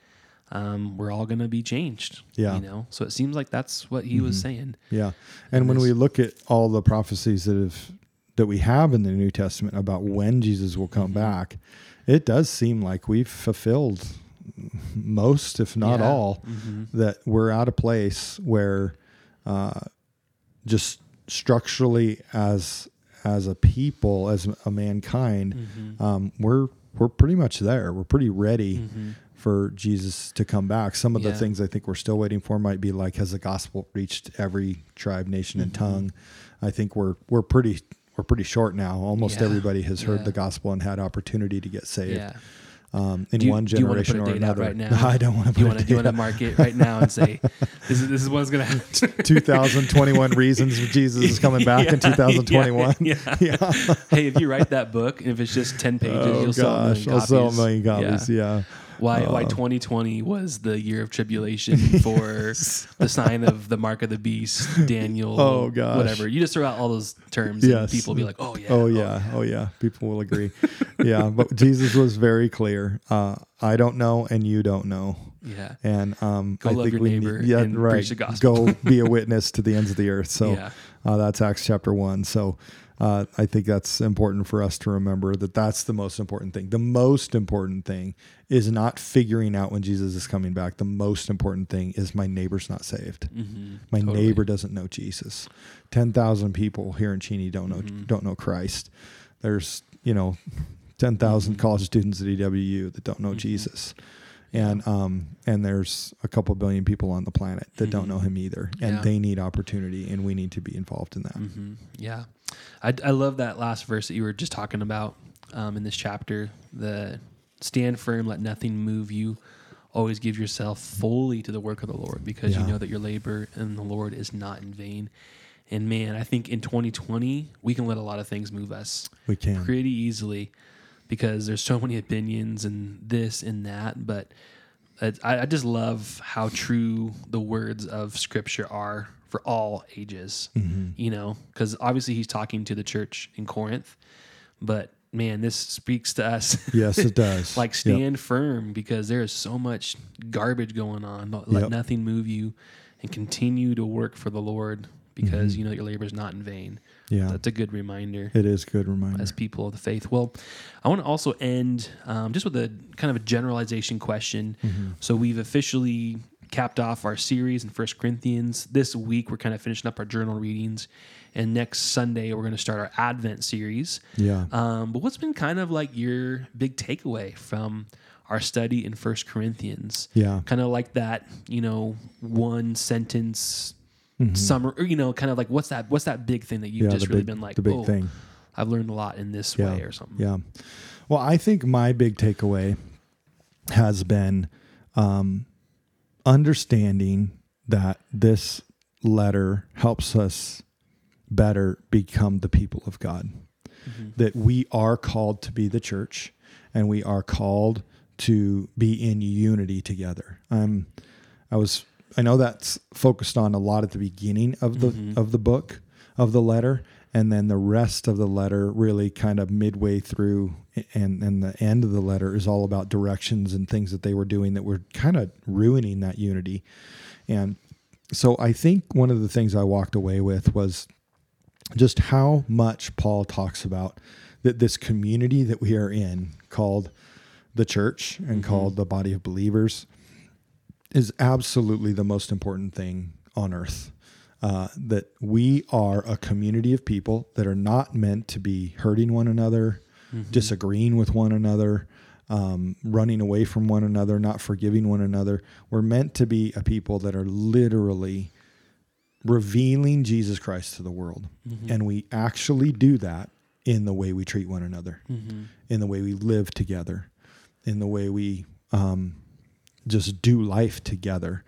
um, 0.53 0.97
we're 0.99 1.11
all 1.11 1.27
going 1.27 1.39
to 1.41 1.49
be 1.49 1.63
changed. 1.63 2.23
Yeah. 2.35 2.55
you 2.57 2.61
know. 2.63 2.87
So 2.91 3.05
it 3.05 3.11
seems 3.13 3.35
like 3.35 3.51
that's 3.51 3.91
what 3.91 4.05
he 4.05 4.21
was 4.21 4.37
Mhm. 4.39 4.43
saying. 4.43 4.75
Yeah. 4.91 5.13
And 5.51 5.67
when 5.69 5.79
we 5.79 5.93
look 5.93 6.19
at 6.19 6.35
all 6.47 6.69
the 6.69 6.83
prophecies 6.83 7.45
that 7.47 7.57
have 7.57 7.93
that 8.37 8.47
we 8.47 8.59
have 8.59 8.95
in 8.95 9.03
the 9.03 9.11
New 9.13 9.31
Testament 9.31 9.77
about 9.77 10.03
when 10.05 10.41
Jesus 10.41 10.77
will 10.77 10.89
come 10.89 11.11
Mhm. 11.11 11.15
back, 11.15 11.59
it 12.07 12.25
does 12.25 12.49
seem 12.49 12.81
like 12.81 13.07
we've 13.09 13.29
fulfilled 13.29 14.07
most, 14.95 15.61
if 15.61 15.77
not 15.77 16.01
Yeah. 16.01 16.09
all, 16.09 16.43
Mhm. 16.47 16.87
that 16.93 17.19
we're 17.27 17.51
at 17.51 17.69
a 17.69 17.73
place 17.73 18.39
where 18.41 18.97
uh, 19.45 19.81
just 20.67 21.01
structurally 21.27 22.21
as 22.33 22.89
as 23.25 23.47
a 23.47 23.55
people, 23.55 24.29
as 24.29 24.49
a 24.67 24.71
mankind, 24.71 25.55
Mhm. 25.55 26.01
um, 26.01 26.33
we're 26.39 26.69
we're 26.99 27.09
pretty 27.09 27.35
much 27.35 27.59
there. 27.61 27.93
We're 27.93 28.05
pretty 28.05 28.29
ready 28.29 28.79
Mhm. 28.79 29.15
For 29.43 29.73
Jesus 29.75 30.31
to 30.37 30.45
come 30.45 30.69
back. 30.69 30.95
Some 30.95 31.17
of 31.17 31.23
the 31.25 31.35
things 31.35 31.61
I 31.61 31.67
think 31.67 31.89
we're 31.89 31.97
still 31.97 32.17
waiting 32.17 32.41
for 32.41 32.59
might 32.61 32.81
be 32.81 32.93
like, 32.93 33.17
has 33.17 33.33
the 33.33 33.39
gospel 33.41 33.89
reached 33.93 34.31
every 34.39 34.85
tribe, 34.95 35.27
nation, 35.27 35.61
and 35.61 35.73
Mhm. 35.73 35.79
tongue? 35.79 36.13
I 36.63 36.71
think 36.71 36.95
we're 36.95 37.17
we're 37.29 37.43
pretty 37.43 37.81
we're 38.17 38.25
pretty 38.25 38.45
short 38.45 38.77
now. 38.77 38.99
Almost 38.99 39.41
Yeah. 39.41 39.47
everybody 39.47 39.83
has 39.83 40.03
heard 40.03 40.21
Yeah. 40.21 40.25
the 40.27 40.33
gospel 40.33 40.71
and 40.73 40.83
had 40.83 40.99
opportunity 41.01 41.61
to 41.61 41.69
get 41.69 41.87
saved 41.89 42.17
Yeah. 42.19 42.35
um, 42.95 43.27
in 43.33 43.41
you- 43.41 43.51
one 43.51 43.65
do 43.65 43.81
you 43.81 43.87
wanna 43.87 44.03
generation 44.03 44.21
put 44.25 44.33
or 44.35 44.37
another. 44.37 44.63
right 44.63 44.77
now? 44.85 45.07
I 45.09 45.17
don't 45.19 45.35
want 45.35 45.49
to 45.49 45.55
Do 45.55 45.61
you 45.63 45.67
want 45.67 45.79
a 45.79 45.83
to 45.83 45.87
do 45.89 45.95
you 45.95 45.97
date 46.03 46.05
want 46.05 46.15
to 46.15 46.23
mark 46.23 46.41
it 46.43 46.59
right 46.59 46.77
now 46.77 47.01
and 47.01 47.11
say 47.11 47.41
this 47.89 48.01
is 48.03 48.09
this 48.09 48.23
is 48.23 48.29
what's 48.29 48.51
going 48.51 48.65
to 48.65 48.73
happen? 48.73 49.25
2021 49.25 50.31
reasons 50.33 50.79
Jesus 50.91 51.25
is 51.25 51.39
coming 51.41 51.65
back 51.65 51.89
in 51.89 51.99
2021. 51.99 52.95
Yeah, 53.01 53.15
Yeah. 53.41 53.57
hey, 54.11 54.27
if 54.29 54.39
you 54.39 54.49
write 54.49 54.71
that 54.71 54.93
book, 54.93 55.23
if 55.23 55.41
it's 55.41 55.53
just 55.55 55.81
ten 55.81 55.99
pages, 55.99 56.17
oh 56.27 56.43
you'll 56.43 56.53
sell 56.53 56.75
a 56.87 56.89
gosh, 56.95 57.07
million 57.07 57.21
I'll 57.21 57.27
sell 57.27 57.49
a 57.49 57.53
million 57.53 57.83
copies. 57.83 58.29
Yeah. 58.29 58.63
Why 59.03 59.23
why 59.27 59.43
Uh, 59.43 59.49
2020 59.49 60.23
was 60.23 60.61
the 60.61 60.81
year 60.81 61.03
of 61.03 61.11
tribulation 61.11 61.77
for 62.01 62.19
the 62.99 63.09
sign 63.09 63.45
of 63.45 63.69
the 63.69 63.77
mark 63.77 64.03
of 64.03 64.11
the 64.11 64.19
beast, 64.19 64.69
Daniel, 64.87 65.39
Oh, 65.41 65.71
god, 65.71 65.97
whatever. 65.97 66.29
You 66.29 66.41
just 66.41 66.55
throw 66.55 66.65
out 66.65 66.79
all 66.79 66.89
those 66.89 67.15
terms, 67.31 67.65
and 67.65 67.91
people 67.91 68.13
will 68.15 68.19
be 68.19 68.25
like, 68.25 68.37
oh 68.39 68.57
yeah, 68.57 68.67
Oh 68.71 68.87
yeah, 68.87 69.23
oh 69.35 69.43
yeah. 69.43 69.69
People 69.81 70.09
will 70.09 70.21
agree. 70.21 70.51
yeah, 71.03 71.29
but 71.31 71.55
Jesus 71.65 71.95
was 71.95 72.17
very 72.17 72.49
clear. 72.49 73.01
Uh, 73.11 73.35
I 73.61 73.77
don't 73.77 73.97
know, 73.97 74.27
and 74.31 74.47
you 74.47 74.63
don't 74.63 74.87
know. 74.87 75.17
yeah, 75.45 75.75
And 75.83 76.15
um, 76.23 76.57
Go 76.61 76.71
I 76.71 76.73
love 76.73 76.85
think 76.85 76.93
your 76.95 77.03
we 77.03 77.11
neighbor 77.11 77.39
need, 77.41 77.49
yeah, 77.49 77.67
right. 77.69 77.93
preach 77.95 78.09
the 78.11 78.15
gospel. 78.15 78.67
Go 78.67 78.73
be 78.85 79.01
a 79.01 79.05
witness 79.05 79.51
to 79.53 79.63
the 79.63 79.75
ends 79.75 79.91
of 79.91 79.97
the 79.97 80.09
earth. 80.11 80.31
So 80.31 80.53
yeah, 80.53 80.71
uh, 81.05 81.17
that's 81.17 81.41
Acts 81.43 81.65
chapter 81.67 81.93
one. 81.93 82.23
So 82.25 82.57
uh, 83.03 83.25
I 83.37 83.47
think 83.47 83.67
that's 83.67 84.01
important 84.01 84.47
for 84.47 84.63
us 84.63 84.79
to 84.79 84.91
remember 84.91 85.35
that 85.35 85.55
that's 85.55 85.83
the 85.83 85.93
most 85.93 86.21
important 86.21 86.55
thing. 86.55 86.71
The 86.71 86.79
most 86.79 87.35
important 87.35 87.85
thing 87.85 88.15
is 88.49 88.71
not 88.71 88.99
figuring 89.01 89.57
out 89.57 89.73
when 89.73 89.83
Jesus 89.83 90.15
is 90.15 90.29
coming 90.29 90.53
back. 90.55 90.77
The 90.77 90.85
most 90.85 91.29
important 91.29 91.69
thing 91.69 91.93
is 91.97 92.15
my 92.15 92.29
neighbor's 92.29 92.71
not 92.71 92.85
saved. 92.85 93.25
hmm 93.35 93.77
My 93.91 94.01
neighbor 94.01 94.45
doesn't 94.45 94.73
know 94.73 94.87
Jesus. 94.87 95.49
Ten 95.91 96.13
thousand 96.13 96.53
people 96.55 96.93
here 96.93 97.13
in 97.13 97.19
Cheney 97.19 97.51
don't 97.51 97.69
know 97.71 97.83
Mhm. 97.83 98.07
don't 98.07 98.23
know 98.23 98.37
Christ. 98.37 98.89
There's 99.41 99.83
you 100.05 100.15
know 100.15 100.37
ten 100.97 101.17
Mhm. 101.19 101.59
college 101.59 101.83
students 101.87 102.21
at 102.21 102.29
EWU 102.29 102.91
that 102.91 103.03
don't 103.03 103.19
know 103.21 103.33
Mhm. 103.35 103.39
Jesus, 103.39 103.95
and 104.53 104.87
um 104.87 105.29
and 105.47 105.65
there's 105.65 106.13
a 106.23 106.29
couple 106.29 106.55
billion 106.55 106.85
people 106.85 107.11
on 107.11 107.25
the 107.25 107.31
planet 107.31 107.69
that 107.77 107.91
don't 107.91 108.05
Mhm. 108.05 108.09
know 108.09 108.19
Him 108.19 108.37
either, 108.39 108.71
and 108.81 108.97
Yeah. 108.97 109.03
they 109.03 109.19
need 109.19 109.39
opportunity, 109.39 110.11
and 110.11 110.25
we 110.25 110.35
need 110.35 110.51
to 110.53 110.61
be 110.61 110.75
involved 110.77 111.17
in 111.17 111.23
that. 111.23 111.35
hmm 111.37 111.75
Yeah, 111.99 112.25
I, 112.83 112.95
I 113.05 113.11
love 113.11 113.39
that 113.39 113.59
last 113.59 113.87
verse 113.87 114.09
that 114.09 114.15
you 114.15 114.23
were 114.23 114.33
just 114.33 114.53
talking 114.53 114.83
about 114.83 115.17
um, 115.55 115.77
in 115.77 115.83
this 115.85 115.97
chapter. 115.97 116.51
The 116.73 117.21
stand 117.61 117.99
firm, 118.01 118.27
let 118.27 118.41
nothing 118.41 118.77
move 118.79 119.11
you. 119.13 119.37
Always 119.95 120.19
give 120.19 120.39
yourself 120.39 120.79
fully 120.81 121.43
to 121.43 121.53
the 121.53 121.61
work 121.61 121.83
of 121.83 121.89
the 121.91 121.97
Lord, 121.97 122.25
because 122.25 122.55
Yeah. 122.55 122.61
you 122.63 122.67
know 122.67 122.79
that 122.79 122.89
your 122.89 122.99
labor 122.99 123.49
in 123.57 123.75
the 123.77 123.83
Lord 123.83 124.15
is 124.15 124.33
not 124.33 124.63
in 124.63 124.73
vain. 124.73 125.11
And 125.71 125.89
man, 125.89 126.17
I 126.17 126.23
think 126.25 126.49
in 126.49 126.61
2020 126.61 127.51
we 127.63 127.75
can 127.75 127.87
let 127.87 127.97
a 127.99 128.03
lot 128.03 128.19
of 128.19 128.27
things 128.29 128.51
move 128.53 128.73
us 128.73 129.09
We 129.27 129.37
can. 129.37 129.65
pretty 129.65 129.91
easily 129.91 130.51
because 131.13 131.47
there's 131.47 131.61
so 131.61 131.79
many 131.79 131.99
opinions 131.99 132.65
and 132.65 132.99
this 133.07 133.43
and 133.43 133.67
that. 133.67 134.07
But 134.07 134.29
I, 134.99 135.13
I 135.41 135.45
just 135.45 135.63
love 135.63 136.19
how 136.25 136.49
true 136.49 137.13
the 137.29 137.39
words 137.39 137.87
of 137.87 138.19
Scripture 138.19 138.67
are 138.73 139.11
for 139.29 139.43
all 139.43 139.85
ages. 139.95 140.49
Mhm. 140.57 140.93
You 140.97 141.11
know, 141.11 141.37
because 141.53 141.77
obviously 141.81 142.15
he's 142.15 142.27
talking 142.27 142.65
to 142.65 142.75
the 142.75 142.83
church 142.83 143.31
in 143.37 143.45
Corinth, 143.45 143.95
but 144.63 144.95
man, 145.13 145.43
this 145.43 145.55
speaks 145.55 146.15
to 146.15 146.25
us. 146.25 146.57
Yes, 146.75 146.97
it 146.97 147.15
does. 147.15 147.59
like 147.59 147.73
Yep. 147.73 147.77
stand 147.77 148.19
firm 148.19 148.73
because 148.73 149.09
there 149.09 149.21
is 149.21 149.33
so 149.33 149.59
much 149.59 149.97
garbage 150.31 150.75
going 150.75 151.05
on. 151.05 151.31
Let 151.47 151.65
Yep. 151.65 151.71
nothing 151.71 152.05
move 152.05 152.27
you, 152.27 152.55
and 153.03 153.13
continue 153.13 153.75
to 153.75 153.85
work 153.85 154.17
for 154.17 154.31
the 154.31 154.41
Lord 154.41 154.87
because 155.15 155.55
Mhm. 155.55 155.59
you 155.59 155.65
know 155.67 155.73
your 155.73 155.85
labor 155.85 156.07
is 156.07 156.15
not 156.15 156.33
in 156.33 156.43
vain. 156.43 156.81
Yeah, 157.13 157.29
That's 157.33 157.47
a 157.47 157.51
good 157.53 157.73
reminder 157.73 158.31
it 158.35 158.47
is 158.47 158.65
a 158.65 158.67
good 158.71 158.89
reminder. 158.89 159.23
as 159.23 159.33
people 159.33 159.67
of 159.67 159.73
the 159.73 159.79
faith. 159.79 160.11
Well, 160.11 160.33
I 160.83 160.89
want 160.89 161.01
to 161.03 161.05
also 161.07 161.33
end 161.41 161.89
um, 162.07 162.33
just 162.33 162.45
with 162.45 162.57
a 162.57 162.71
kind 162.97 163.11
of 163.11 163.17
a 163.17 163.25
generalization 163.25 163.99
question. 163.99 164.57
Mhm. 164.65 164.95
So 165.01 165.15
we've 165.15 165.39
officially 165.39 166.19
capped 166.51 166.79
off 166.81 167.05
our 167.05 167.17
series 167.17 167.65
in 167.65 167.71
First 167.71 167.99
Corinthians. 167.99 168.67
This 168.73 168.95
week 168.97 169.31
we're 169.31 169.37
kind 169.39 169.55
of 169.55 169.61
finishing 169.63 169.89
up 169.89 169.99
our 169.99 170.05
journal 170.05 170.39
readings, 170.39 170.89
and 171.35 171.53
next 171.55 171.79
Sunday 171.81 172.33
we're 172.33 172.43
going 172.43 172.53
to 172.53 172.59
start 172.59 172.79
our 172.79 172.91
Advent 172.99 173.43
series. 173.45 174.01
Yeah. 174.17 174.47
Um, 174.53 174.93
but 174.93 175.03
what's 175.03 175.17
been 175.19 175.35
kind 175.35 175.59
of 175.59 175.71
like 175.71 175.91
your 175.95 176.47
big 176.57 176.77
takeaway 176.77 177.37
from 177.37 177.87
our 178.31 178.41
study 178.41 178.85
in 178.85 178.95
First 178.95 179.27
Corinthians? 179.27 180.09
Yeah. 180.15 180.41
Kind 180.47 180.61
of 180.61 180.69
like 180.69 180.93
that, 180.95 181.27
you 181.49 181.61
know, 181.63 181.97
one 182.21 182.75
sentence 182.75 183.75
Mhm. 184.31 184.37
summer, 184.37 184.75
or 184.77 184.85
you 184.85 184.97
know, 184.97 185.13
kind 185.13 185.31
of 185.31 185.39
like 185.39 185.49
what's 185.49 185.69
that? 185.69 185.91
What's 185.91 186.05
that 186.05 186.27
big 186.27 186.45
thing 186.45 186.61
that 186.63 186.71
you've 186.71 186.85
yeah, 186.91 186.91
just 186.99 187.09
really 187.09 187.21
big, 187.21 187.27
been 187.27 187.41
like, 187.41 187.57
the 187.57 187.63
big 187.63 187.75
oh, 187.75 187.85
thing. 187.85 188.09
I've 188.57 188.69
learned 188.69 188.91
a 188.91 188.93
lot 188.93 189.17
in 189.17 189.33
this 189.33 189.57
Yeah. 189.59 189.75
way 189.75 189.83
or 189.83 189.93
something. 189.93 190.19
Yeah. 190.19 190.39
Well, 191.09 191.21
I 191.21 191.37
think 191.37 191.65
my 191.65 191.93
big 191.93 192.17
takeaway 192.17 192.77
has 193.71 194.05
been 194.05 194.49
um, 194.95 195.47
understanding 196.27 197.31
that 197.69 197.99
this 198.13 198.61
letter 199.03 199.67
helps 199.75 200.15
us 200.15 200.63
better 201.31 201.79
become 201.91 202.39
the 202.39 202.49
people 202.49 202.83
of 202.87 202.99
God. 202.99 203.31
Mhm. 203.89 204.17
That 204.17 204.37
we 204.37 204.67
are 204.71 204.97
called 204.97 205.43
to 205.43 205.53
be 205.53 205.67
the 205.69 205.81
church 205.81 206.33
and 206.75 206.89
we 206.89 207.03
are 207.03 207.23
called 207.23 207.83
to 208.19 208.69
be 208.79 208.93
in 208.93 209.21
unity 209.21 209.81
together. 209.81 210.39
Um, 210.51 210.87
I 211.51 211.57
was 211.57 211.85
I 212.17 212.23
know 212.23 212.37
that's 212.37 212.79
focused 212.95 213.37
on 213.39 213.55
a 213.55 213.59
lot 213.59 213.85
at 213.85 213.91
the 213.93 213.99
beginning 213.99 214.55
of 214.61 214.81
the 214.81 214.89
Mhm. 214.91 215.17
of 215.17 215.33
the 215.33 215.39
book 215.39 215.81
of 216.19 216.33
the 216.33 216.43
letter 216.43 216.83
and 217.15 217.31
then 217.33 217.49
the 217.49 217.57
rest 217.57 218.07
of 218.09 218.17
the 218.17 218.27
letter 218.27 218.71
really 218.73 219.09
kind 219.11 219.39
of 219.41 219.51
midway 219.51 219.99
through 220.01 220.55
and 220.95 221.23
and 221.23 221.43
the 221.43 221.61
end 221.63 221.85
of 221.85 221.91
the 221.93 222.01
letter 222.03 222.35
is 222.35 222.47
all 222.47 222.65
about 222.65 222.89
directions 222.91 223.55
and 223.55 223.69
things 223.69 223.91
that 223.93 224.03
they 224.03 224.13
were 224.15 224.25
doing 224.27 224.55
that 224.55 224.63
were 224.65 224.83
kind 224.93 225.17
of 225.17 225.31
ruining 225.47 226.01
that 226.01 226.19
unity 226.19 226.63
and 227.29 227.57
so 228.13 228.37
i 228.39 228.53
think 228.53 228.95
one 228.95 229.11
of 229.11 229.21
the 229.23 229.29
things 229.29 229.55
i 229.55 229.63
walked 229.63 229.95
away 229.95 230.21
with 230.21 230.55
was 230.55 230.87
just 231.77 231.99
how 231.99 232.45
much 232.49 232.95
paul 232.97 233.25
talks 233.25 233.65
about 233.65 233.99
that 234.43 234.59
this 234.59 234.77
community 234.77 235.43
that 235.45 235.61
we 235.63 235.75
are 235.77 235.91
in 235.91 236.31
called 236.51 236.91
the 237.55 237.65
church 237.65 238.19
and 238.21 238.43
Mhm. 238.43 238.47
called 238.47 238.77
the 238.77 238.85
body 238.87 239.13
of 239.15 239.23
believers 239.23 239.87
is 240.95 241.13
absolutely 241.19 241.93
the 241.93 242.05
most 242.05 242.31
important 242.31 242.75
thing 242.75 243.13
on 243.35 243.53
earth 243.55 243.93
uh, 244.43 244.69
that 244.77 245.07
we 245.21 245.65
are 245.71 246.05
a 246.07 246.17
community 246.17 246.73
of 246.73 246.85
people 246.85 247.29
that 247.37 247.47
are 247.47 247.55
not 247.55 247.95
meant 247.95 248.29
to 248.29 248.41
be 248.41 248.75
hurting 248.79 249.13
one 249.13 249.29
another, 249.29 249.81
disagreeing 250.31 250.97
with 250.97 251.15
one 251.15 251.33
another, 251.33 251.89
um, 252.29 252.77
running 252.85 253.21
away 253.21 253.45
from 253.45 253.67
one 253.69 253.83
another, 253.85 254.19
not 254.19 254.41
forgiving 254.41 254.89
one 254.89 255.01
another. 255.01 255.43
We're 255.71 255.83
meant 255.83 256.15
to 256.15 256.27
be 256.27 256.53
a 256.57 256.63
people 256.63 256.99
that 257.01 257.15
are 257.15 257.25
literally 257.25 258.31
revealing 259.25 260.05
Jesus 260.05 260.39
Christ 260.39 260.75
to 260.77 260.83
the 260.83 260.91
world. 260.91 261.29
And 261.71 261.87
we 261.87 262.05
actually 262.13 262.73
do 262.73 262.99
that 262.99 263.31
in 263.65 263.85
the 263.85 263.93
way 263.93 264.13
we 264.13 264.25
treat 264.25 264.49
one 264.49 264.63
another, 264.63 265.01
in 265.69 265.81
the 265.81 265.87
way 265.87 266.03
we 266.03 266.13
live 266.15 266.51
together, 266.51 267.11
in 267.65 267.79
the 267.79 267.87
way 267.87 268.09
we 268.09 268.45
um, 268.73 269.15
just 269.87 270.23
do 270.23 270.41
life 270.43 270.83
together. 270.85 271.45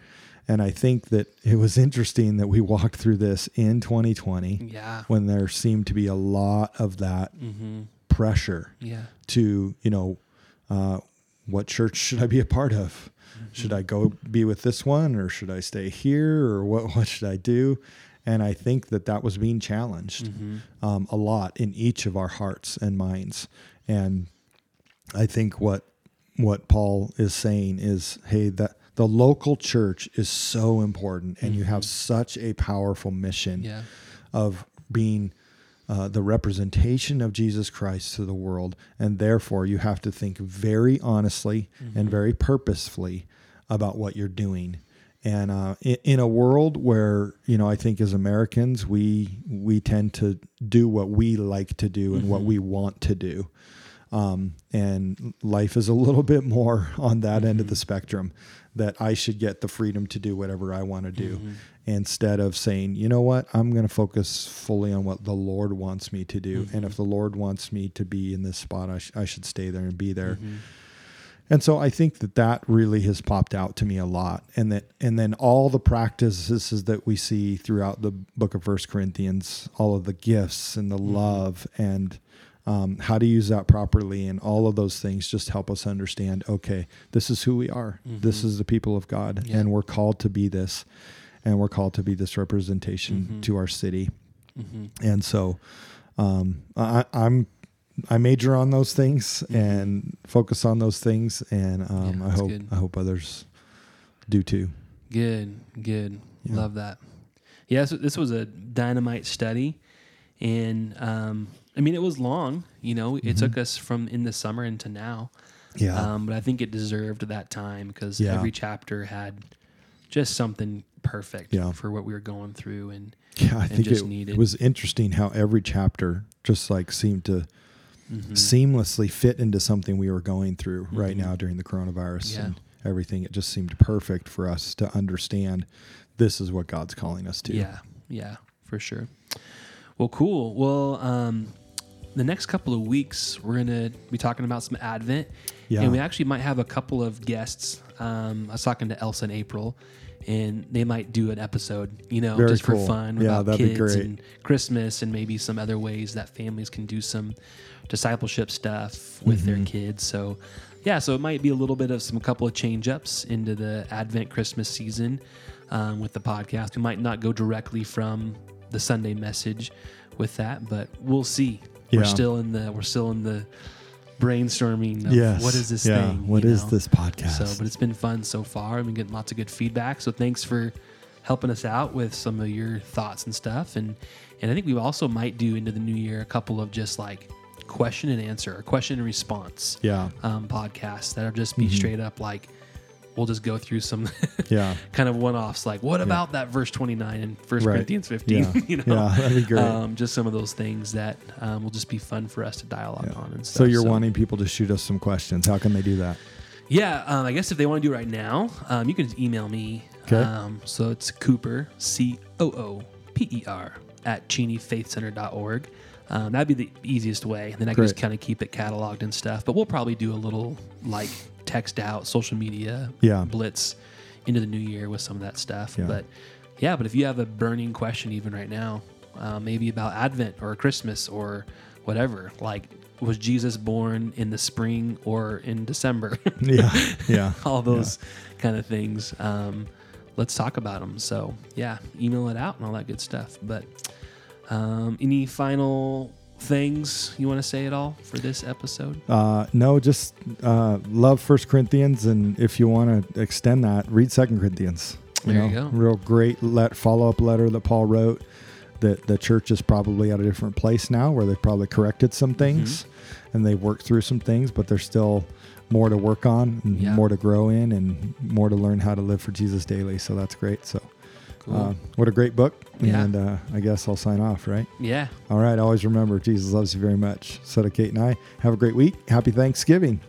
And 0.47 0.61
I 0.61 0.71
think 0.71 1.09
that 1.09 1.27
it 1.43 1.57
was 1.57 1.79
interesting 1.79 2.37
that 2.37 2.49
we 2.49 2.61
walked 2.61 2.97
through 2.97 3.17
this 3.17 3.49
in 3.55 3.81
2020 3.81 4.71
Yeah. 4.73 5.05
when 5.09 5.27
there 5.27 5.49
seemed 5.49 5.87
to 5.87 5.95
be 5.95 6.07
a 6.07 6.15
lot 6.15 6.73
of 6.79 6.99
that 6.99 7.35
Mm-hmm. 7.39 7.83
pressure 8.09 8.73
Yeah. 8.81 9.05
to, 9.29 9.75
you 9.83 9.91
know, 9.91 10.19
uh, 10.71 11.01
what 11.47 11.67
church 11.67 11.97
should 11.97 12.23
I 12.23 12.27
be 12.27 12.41
a 12.41 12.45
part 12.45 12.73
of? 12.73 13.11
Should 13.53 13.73
I 13.73 13.83
go 13.83 14.13
be 14.31 14.45
with 14.45 14.63
this 14.63 14.85
one 14.87 15.15
or 15.17 15.29
should 15.29 15.51
I 15.51 15.61
stay 15.61 15.89
here 15.89 16.47
or 16.47 16.65
what, 16.65 16.85
what 16.97 17.09
should 17.09 17.29
I 17.29 17.37
do? 17.37 17.79
And 18.27 18.43
I 18.43 18.53
think 18.55 18.89
that 18.89 19.05
that 19.07 19.23
was 19.23 19.37
being 19.39 19.61
challenged 19.61 20.31
um, 20.83 21.07
a 21.11 21.17
lot 21.17 21.59
in 21.61 21.75
each 21.75 22.07
of 22.07 22.17
our 22.17 22.29
hearts 22.29 22.77
and 22.79 22.97
minds. 22.97 23.49
And 23.87 24.29
I 25.15 25.27
think 25.27 25.61
what 25.61 25.87
what 26.37 26.69
Paul 26.69 27.13
is 27.17 27.35
saying 27.35 27.79
is, 27.79 28.19
hey, 28.27 28.49
that 28.51 28.77
the 28.97 29.07
local 29.07 29.57
church 29.57 30.09
is 30.15 30.29
so 30.29 30.81
important, 30.81 31.39
and 31.43 31.55
you 31.55 31.65
have 31.65 31.85
such 31.85 32.37
a 32.39 32.53
powerful 32.55 33.11
mission 33.11 33.63
Yeah. 33.63 33.83
of 34.33 34.65
being 34.91 35.33
uh, 35.89 36.09
the 36.09 36.23
representation 36.23 37.21
of 37.21 37.33
Jesus 37.33 37.71
Christ 37.71 38.15
to 38.17 38.25
the 38.25 38.35
world, 38.35 38.75
and 38.99 39.19
therefore 39.19 39.67
you 39.67 39.79
have 39.79 40.01
to 40.03 40.11
think 40.13 40.39
very 40.39 40.99
honestly 41.01 41.69
and 41.95 42.09
very 42.11 42.33
purposefully 42.33 43.27
about 43.69 43.97
what 43.99 44.17
you're 44.17 44.29
doing. 44.29 44.79
And 45.25 45.51
uh, 45.51 45.75
in, 45.83 45.97
in 46.05 46.21
a 46.21 46.27
world 46.29 46.77
where 46.77 47.35
you 47.47 47.59
know, 47.59 47.69
I 47.69 47.77
think 47.77 48.01
as 48.01 48.13
Americans, 48.13 48.87
we 48.87 49.39
we 49.49 49.81
tend 49.81 50.15
to 50.15 50.39
do 50.67 50.87
what 50.89 51.11
we 51.11 51.37
like 51.37 51.77
to 51.79 51.89
do 51.89 52.15
and 52.15 52.29
what 52.29 52.43
we 52.43 52.59
want 52.59 53.01
to 53.03 53.15
do. 53.15 53.49
Um, 54.15 54.55
and 54.73 55.35
life 55.43 55.77
is 55.77 55.89
a 55.89 55.93
little 55.93 56.23
bit 56.23 56.45
more 56.45 56.91
on 56.99 57.21
that 57.21 57.45
end 57.45 57.59
of 57.59 57.67
the 57.67 57.75
mm-hmm. 57.75 57.81
spectrum 57.81 58.33
that 58.77 58.97
I 59.01 59.15
should 59.15 59.41
get 59.41 59.61
the 59.61 59.69
freedom 59.69 60.07
to 60.09 60.19
do 60.21 60.37
whatever 60.37 60.73
I 60.73 60.83
want 60.83 61.07
to 61.07 61.13
do 61.13 61.37
mm-hmm. 61.37 61.53
instead 61.87 62.39
of 62.39 62.57
saying, 62.57 62.95
you 62.95 63.09
know 63.09 63.21
what, 63.21 63.47
I'm 63.53 63.73
going 63.73 63.87
to 63.87 63.93
focus 63.93 64.47
fully 64.47 64.93
on 64.93 65.05
what 65.05 65.25
the 65.25 65.33
Lord 65.33 65.73
wants 65.73 66.13
me 66.13 66.25
to 66.27 66.41
do. 66.41 66.69
And 66.73 66.85
if 66.85 66.93
mm-hmm. 66.93 67.03
the 67.03 67.09
Lord 67.09 67.35
wants 67.35 67.73
me 67.73 67.89
to 67.91 68.05
be 68.05 68.33
in 68.33 68.45
this 68.45 68.57
spot, 68.57 68.89
I, 68.89 68.99
sh- 68.99 69.13
I 69.17 69.25
should 69.25 69.45
stay 69.45 69.71
there 69.71 69.83
and 69.83 69.99
be 69.99 70.13
there. 70.13 70.39
And 71.51 71.63
so 71.63 71.79
I 71.79 71.91
think 71.91 72.19
that 72.19 72.37
that 72.37 72.63
really 72.67 73.03
has 73.03 73.21
popped 73.21 73.55
out 73.55 73.77
to 73.77 73.85
me 73.85 73.99
a 73.99 74.07
lot, 74.07 74.45
and 74.57 74.73
that 74.73 74.85
and 74.99 75.19
then 75.19 75.35
all 75.35 75.69
the 75.69 75.79
practices 75.79 76.85
that 76.85 77.07
we 77.07 77.17
see 77.17 77.57
throughout 77.57 78.01
the 78.01 78.13
book 78.13 78.55
of 78.55 78.65
First 78.65 78.89
Corinthians, 78.89 79.69
all 79.77 79.95
of 79.95 80.05
the 80.05 80.15
gifts 80.15 80.75
and 80.75 80.91
the 80.91 80.97
love 80.97 81.67
and 81.77 82.19
um, 82.67 82.99
how 82.99 83.19
to 83.19 83.27
use 83.27 83.49
that 83.49 83.67
properly, 83.67 84.27
and 84.27 84.41
all 84.41 84.67
of 84.67 84.75
those 84.77 84.99
things 85.01 85.29
just 85.29 85.51
help 85.51 85.71
us 85.71 85.87
understand. 85.87 86.45
Okay, 86.49 86.87
this 87.13 87.29
is 87.31 87.43
who 87.43 87.57
we 87.57 87.69
are. 87.71 88.01
This 88.05 88.43
is 88.45 88.59
the 88.59 88.65
people 88.65 88.97
of 88.97 89.07
God, 89.09 89.47
Yeah. 89.47 89.59
and 89.59 89.71
we're 89.71 89.83
called 89.83 90.19
to 90.21 90.29
be 90.31 90.49
this, 90.49 90.85
and 91.45 91.59
we're 91.59 91.69
called 91.69 91.95
to 91.95 92.03
be 92.03 92.15
this 92.15 92.37
representation 92.39 93.41
to 93.43 93.57
our 93.57 93.67
city. 93.67 94.11
Mm-hmm. 94.59 95.07
And 95.07 95.25
so, 95.25 95.59
um, 96.17 96.63
I, 96.77 97.05
I'm 97.13 97.47
I 98.09 98.19
major 98.19 98.57
on 98.57 98.71
those 98.71 98.93
things 98.93 99.43
and 99.51 100.17
focus 100.27 100.65
on 100.65 100.79
those 100.79 100.99
things, 101.01 101.43
and 101.51 101.83
um, 101.83 101.89
Mm-hmm. 102.15 102.21
Yeah, 102.23 102.27
I 102.27 102.31
hope 102.31 102.49
good. 102.49 102.69
I 102.71 102.75
hope 102.77 102.97
others 102.97 103.45
do 104.29 104.43
too. 104.43 104.71
Good, 105.13 105.61
good. 105.83 106.21
Yeah. 106.45 106.57
Love 106.57 106.75
that. 106.75 106.99
Yeah, 107.69 107.85
so 107.85 107.97
this 107.97 108.17
was 108.17 108.31
a 108.31 108.45
dynamite 108.47 109.27
study, 109.27 109.79
and 110.41 110.95
um, 110.99 111.49
I 111.77 111.81
mean 111.81 111.95
it 111.95 112.03
was 112.03 112.19
long. 112.19 112.65
You 112.81 112.95
know, 112.95 113.17
it 113.17 113.37
took 113.37 113.59
us 113.59 113.77
from 113.77 114.09
in 114.09 114.25
the 114.25 114.33
summer 114.33 114.65
into 114.65 114.89
now. 114.89 115.31
Mm-hmm. 115.75 115.85
Yeah, 115.85 116.01
Um, 116.15 116.27
but 116.27 116.35
I 116.37 116.41
think 116.41 116.61
it 116.61 116.71
deserved 116.71 117.27
that 117.27 117.51
time 117.51 117.89
because 117.89 118.21
Yeah. 118.21 118.35
every 118.35 118.53
chapter 118.53 119.07
had 119.07 119.35
just 120.09 120.35
something 120.35 120.85
perfect 121.03 121.53
Yeah. 121.53 121.73
for 121.73 121.91
what 121.91 122.05
we 122.05 122.13
were 122.13 122.21
going 122.21 122.53
through, 122.55 122.91
and 122.91 123.17
yeah. 123.37 123.59
I 123.59 123.63
and 123.63 123.71
think 123.73 123.85
just 123.89 124.05
it, 124.05 124.09
needed. 124.09 124.37
it 124.37 124.39
was 124.39 124.55
interesting 124.57 125.13
how 125.13 125.29
every 125.31 125.61
chapter 125.61 126.25
just 126.45 126.71
like 126.71 126.93
seemed 126.93 127.25
to 127.25 127.45
Mhm. 128.13 128.33
seamlessly 128.33 129.11
fit 129.11 129.41
into 129.41 129.59
something 129.59 129.97
we 129.99 130.11
were 130.11 130.21
going 130.21 130.55
through 130.57 130.87
right 130.93 131.17
Mhm. 131.17 131.21
now 131.21 131.37
during 131.37 131.57
the 131.57 131.65
coronavirus 131.65 132.35
Yeah. 132.37 132.45
and 132.47 132.61
everything. 132.85 133.25
It 133.25 133.33
just 133.33 133.49
seemed 133.49 133.77
perfect 133.79 134.29
for 134.29 134.49
us 134.49 134.75
to 134.77 134.95
understand 134.97 135.67
this 136.19 136.41
is 136.41 136.53
what 136.53 136.69
God's 136.69 136.95
calling 136.95 137.27
us 137.27 137.43
to. 137.43 137.55
Yeah, 137.57 137.79
yeah, 138.09 138.37
for 138.65 138.79
sure. 138.79 139.09
Well, 139.99 140.09
cool. 140.11 140.55
Well, 140.55 140.97
um, 141.01 141.49
the 142.15 142.25
next 142.25 142.47
couple 142.47 142.75
of 142.75 142.87
weeks, 142.87 143.43
we're 143.43 143.55
going 143.55 143.67
to 143.69 143.91
be 144.11 144.19
talking 144.19 144.45
about 144.45 144.63
some 144.63 144.79
Advent. 144.81 145.29
Yeah. 145.69 145.83
And 145.83 145.93
we 145.93 145.99
actually 145.99 146.27
might 146.27 146.41
have 146.41 146.59
a 146.59 146.65
couple 146.65 147.03
of 147.03 147.25
guests. 147.25 147.83
Um, 147.99 148.47
I 148.49 148.53
was 148.53 148.63
talking 148.63 148.89
to 148.91 149.01
Elsa 149.01 149.25
and 149.25 149.33
April, 149.33 149.77
and 150.27 150.65
they 150.71 150.85
might 150.85 151.13
do 151.13 151.31
an 151.31 151.39
episode, 151.39 152.05
you 152.11 152.21
know, 152.21 152.37
Very 152.37 152.51
just 152.51 152.65
cool. 152.65 152.79
for 152.81 152.87
fun 152.87 153.17
Yeah, 153.21 153.29
about 153.41 153.47
that'd 153.47 153.59
be 153.61 153.75
kids 153.77 153.95
great. 153.95 154.05
and 154.05 154.23
Christmas 154.43 155.03
and 155.03 155.13
maybe 155.13 155.39
some 155.39 155.59
other 155.59 155.79
ways 155.79 156.15
that 156.15 156.29
families 156.29 156.71
can 156.71 156.87
do 156.87 157.01
some 157.01 157.35
discipleship 157.89 158.51
stuff 158.51 159.23
with 159.23 159.43
their 159.45 159.57
Mm-hmm. 159.57 159.65
kids. 159.65 160.03
So, 160.03 160.39
yeah, 160.85 160.99
so 160.99 161.15
it 161.15 161.21
might 161.21 161.43
be 161.43 161.49
a 161.51 161.55
little 161.55 161.77
bit 161.77 161.91
of 161.91 162.03
some 162.03 162.19
couple 162.21 162.47
of 162.47 162.55
change 162.55 162.89
ups 162.89 163.25
into 163.25 163.55
the 163.55 163.87
Advent 163.91 164.31
Christmas 164.31 164.69
season 164.69 165.21
um, 165.71 165.99
with 166.01 166.13
the 166.13 166.21
podcast. 166.21 166.77
We 166.77 166.83
might 166.83 167.01
not 167.01 167.21
go 167.21 167.33
directly 167.33 167.85
from 167.85 168.35
the 168.71 168.81
Sunday 168.81 169.15
message 169.15 169.73
with 170.19 170.37
that, 170.37 170.69
but 170.69 170.89
we'll 171.01 171.25
see. 171.25 171.61
We're 171.99 172.05
still 172.05 172.37
in 172.37 172.53
the 172.53 172.71
we're 172.73 172.83
still 172.83 173.11
in 173.11 173.23
the 173.23 173.47
brainstorming. 174.21 175.07
Of 175.07 175.13
Yes. 175.13 175.43
What 175.43 175.55
is 175.55 175.69
this 175.69 175.85
yeah. 175.87 176.09
thing? 176.09 176.27
What 176.27 176.45
is 176.45 176.63
know? 176.65 176.71
this 176.71 176.89
podcast? 176.89 177.47
So, 177.47 177.59
but 177.59 177.67
it's 177.67 177.77
been 177.77 177.95
fun 177.95 178.23
so 178.23 178.43
far. 178.43 178.79
I've 178.79 178.85
been 178.87 178.95
getting 178.95 179.13
lots 179.13 179.31
of 179.33 179.37
good 179.37 179.51
feedback. 179.51 180.01
So 180.01 180.13
thanks 180.13 180.45
for 180.45 180.73
helping 181.23 181.51
us 181.51 181.65
out 181.65 181.95
with 181.95 182.15
some 182.15 182.41
of 182.41 182.49
your 182.49 182.79
thoughts 182.81 183.25
and 183.25 183.35
stuff. 183.35 183.77
And 183.77 183.97
and 184.43 184.51
I 184.51 184.55
think 184.55 184.67
we 184.67 184.77
also 184.77 185.09
might 185.09 185.39
do 185.39 185.57
into 185.57 185.73
the 185.73 185.81
new 185.81 185.95
year 185.95 186.21
a 186.21 186.25
couple 186.25 186.61
of 186.61 186.71
just 186.71 186.99
like 186.99 187.29
question 187.67 188.11
and 188.11 188.21
answer 188.21 188.55
or 188.57 188.63
question 188.63 188.99
and 188.99 189.07
response 189.07 189.79
yeah. 189.81 190.11
um, 190.23 190.47
podcasts 190.47 191.15
that'll 191.15 191.31
just 191.33 191.57
be 191.57 191.67
Mhm. 191.67 191.71
straight 191.75 192.01
up 192.01 192.21
like 192.21 192.49
we'll 193.17 193.27
just 193.27 193.43
go 193.43 193.57
through 193.59 193.81
some 193.81 194.09
Yeah. 194.51 194.75
kind 194.93 195.09
of 195.09 195.17
one 195.17 195.37
offs 195.37 195.67
like 195.67 195.83
what 195.83 196.01
about 196.01 196.33
that 196.33 196.49
verse 196.49 196.71
29 196.71 197.21
in 197.21 197.37
First 197.37 197.65
Right. 197.67 197.75
Corinthians 197.75 198.09
15 198.09 198.37
Yeah. 198.39 198.53
you 198.69 198.77
know 198.79 198.85
Yeah. 198.87 199.15
That'd 199.17 199.37
be 199.37 199.43
great. 199.45 199.61
um, 199.63 199.95
just 199.95 200.15
some 200.15 200.27
of 200.27 200.33
those 200.33 200.53
things 200.53 200.93
that 200.93 201.17
um, 201.41 201.63
will 201.63 201.71
just 201.71 201.89
be 201.89 201.99
fun 201.99 202.27
for 202.29 202.45
us 202.45 202.57
to 202.59 202.67
dialogue 202.67 203.07
Yeah. 203.11 203.19
on 203.19 203.33
and 203.33 203.47
stuff 203.47 203.59
So 203.59 203.65
you're 203.65 203.85
wanting 203.85 204.13
people 204.13 204.37
to 204.39 204.47
shoot 204.47 204.71
us 204.71 204.83
some 204.83 204.99
questions. 204.99 205.47
How 205.47 205.59
can 205.59 205.73
they 205.73 205.83
do 205.83 205.97
that? 205.97 206.17
Yeah, 206.69 207.05
um, 207.07 207.27
I 207.27 207.33
guess 207.33 207.53
if 207.53 207.59
they 207.59 207.67
want 207.67 207.83
to 207.83 207.89
do 207.89 207.93
it 207.93 207.97
right 207.97 208.09
now, 208.09 208.49
um, 208.71 208.89
you 208.89 208.95
can 208.95 209.05
just 209.05 209.19
email 209.19 209.49
me. 209.51 209.85
Okay. 210.05 210.17
Um, 210.17 210.63
so 210.65 210.91
it's 210.91 211.11
Cooper, 211.11 211.69
C 211.77 212.19
O 212.41 212.47
O 212.53 212.83
P 213.13 213.29
E 213.31 213.45
R, 213.47 213.75
at 214.07 214.27
cheneyfaithcenter.org. 214.29 215.69
Um, 216.11 216.33
that'd 216.33 216.49
be 216.49 216.55
the 216.55 216.71
easiest 216.83 217.25
way. 217.27 217.53
And 217.53 217.61
then 217.61 217.69
I 217.69 217.75
can 217.75 217.85
just 217.85 217.97
kind 217.97 218.13
of 218.15 218.21
keep 218.21 218.43
it 218.43 218.53
cataloged 218.53 219.03
and 219.03 219.13
stuff. 219.13 219.45
But 219.45 219.55
we'll 219.55 219.67
probably 219.67 219.95
do 219.95 220.13
a 220.13 220.17
little 220.17 220.57
like 220.85 221.11
text 221.47 221.79
out 221.79 222.07
social 222.07 222.37
media 222.37 222.91
Yeah. 223.01 223.25
blitz 223.25 223.77
into 224.27 224.41
the 224.41 224.47
new 224.47 224.59
year 224.59 224.89
with 224.89 225.01
some 225.01 225.17
of 225.17 225.23
that 225.23 225.37
stuff. 225.39 225.77
Yeah. 225.79 225.87
But 225.87 226.05
yeah, 226.59 226.77
but 226.77 226.87
if 226.87 226.95
you 226.95 227.05
have 227.07 227.19
a 227.19 227.27
burning 227.27 227.73
question 227.73 228.13
even 228.13 228.35
right 228.35 228.49
now, 228.49 228.83
uh, 229.19 229.39
maybe 229.41 229.69
about 229.69 229.93
Advent 229.95 230.37
or 230.41 230.55
Christmas 230.57 231.09
or 231.09 231.45
whatever, 231.85 232.33
like 232.41 232.69
was 233.01 233.19
Jesus 233.19 233.57
born 233.57 234.13
in 234.17 234.31
the 234.31 234.39
spring 234.39 234.97
or 235.05 235.39
in 235.39 235.65
December? 235.65 236.19
Yeah. 236.41 236.73
Yeah. 237.09 237.33
all 237.45 237.61
those 237.63 237.99
kind 238.39 238.57
of 238.57 238.65
things. 238.67 239.15
Um, 239.19 239.67
let's 240.17 240.35
talk 240.35 240.57
about 240.57 240.81
them. 240.81 240.99
So 240.99 241.35
yeah, 241.55 241.79
email 242.01 242.29
it 242.29 242.37
out 242.37 242.57
and 242.57 242.67
all 242.67 242.73
that 242.75 242.87
good 242.87 243.01
stuff. 243.01 243.37
But 243.43 243.65
um, 244.51 244.97
any 245.01 245.27
final 245.27 246.13
things 246.45 247.15
you 247.19 247.27
want 247.29 247.39
to 247.39 247.43
say 247.43 247.67
at 247.67 247.73
all 247.73 247.97
for 248.03 248.19
this 248.19 248.45
episode? 248.45 249.01
Uh, 249.09 249.47
no, 249.53 249.81
just 249.81 250.15
uh, 250.43 250.79
love 250.91 251.21
First 251.21 251.49
Corinthians, 251.49 252.05
and 252.07 252.39
if 252.39 252.61
you 252.61 252.69
want 252.69 253.15
to 253.15 253.21
extend 253.21 253.65
that, 253.65 253.91
read 253.91 254.13
Second 254.13 254.41
Corinthians. 254.41 254.99
There 255.25 255.43
you 255.47 255.51
go. 255.55 255.67
Real 255.73 255.97
great 255.97 256.43
let 256.43 256.77
follow 256.77 257.09
up 257.09 257.21
letter 257.21 257.49
that 257.51 257.61
Paul 257.63 257.87
wrote. 257.87 258.23
That 258.81 259.07
the 259.07 259.17
church 259.17 259.51
is 259.51 259.63
probably 259.63 260.11
at 260.13 260.21
a 260.21 260.23
different 260.23 260.57
place 260.57 260.91
now, 260.91 261.11
where 261.11 261.25
they've 261.25 261.41
probably 261.41 261.67
corrected 261.69 262.13
some 262.13 262.31
Mm-hmm. 262.35 262.39
things, 262.39 262.85
and 263.33 263.47
they've 263.47 263.61
worked 263.61 263.83
through 263.85 264.03
some 264.03 264.21
things, 264.21 264.51
but 264.51 264.67
there's 264.69 264.85
still 264.85 265.25
more 265.71 265.89
to 265.89 265.97
work 265.97 266.27
on, 266.27 266.61
and 266.65 266.79
Yeah. 266.79 266.95
more 266.95 267.09
to 267.09 267.17
grow 267.17 267.49
in, 267.49 267.73
and 267.73 268.13
more 268.21 268.51
to 268.51 268.57
learn 268.57 268.81
how 268.81 268.95
to 268.95 269.01
live 269.01 269.23
for 269.23 269.33
Jesus 269.33 269.65
daily. 269.65 269.97
So 269.97 270.15
that's 270.15 270.35
great. 270.35 270.67
So 270.67 270.83
Cool. 271.45 271.57
Uh, 271.57 271.75
what 271.97 272.09
a 272.09 272.11
great 272.11 272.35
book. 272.35 272.55
Yeah. 272.81 273.03
And 273.05 273.17
uh, 273.17 273.37
I 273.53 273.61
guess 273.61 273.87
I'll 273.87 273.97
sign 273.97 274.21
off, 274.21 274.49
right? 274.49 274.67
yeah. 274.81 275.09
All 275.31 275.39
right. 275.39 275.59
Always 275.59 275.85
remember, 275.85 276.19
Jesus 276.19 276.53
loves 276.53 276.75
you 276.75 276.81
very 276.81 276.97
much. 276.97 277.41
So 277.45 277.63
do 277.63 277.71
Kate 277.71 277.93
and 277.95 278.03
I. 278.03 278.17
Have 278.41 278.55
a 278.55 278.57
great 278.57 278.75
week. 278.75 278.95
Happy 279.09 279.31
Thanksgiving. 279.31 280.01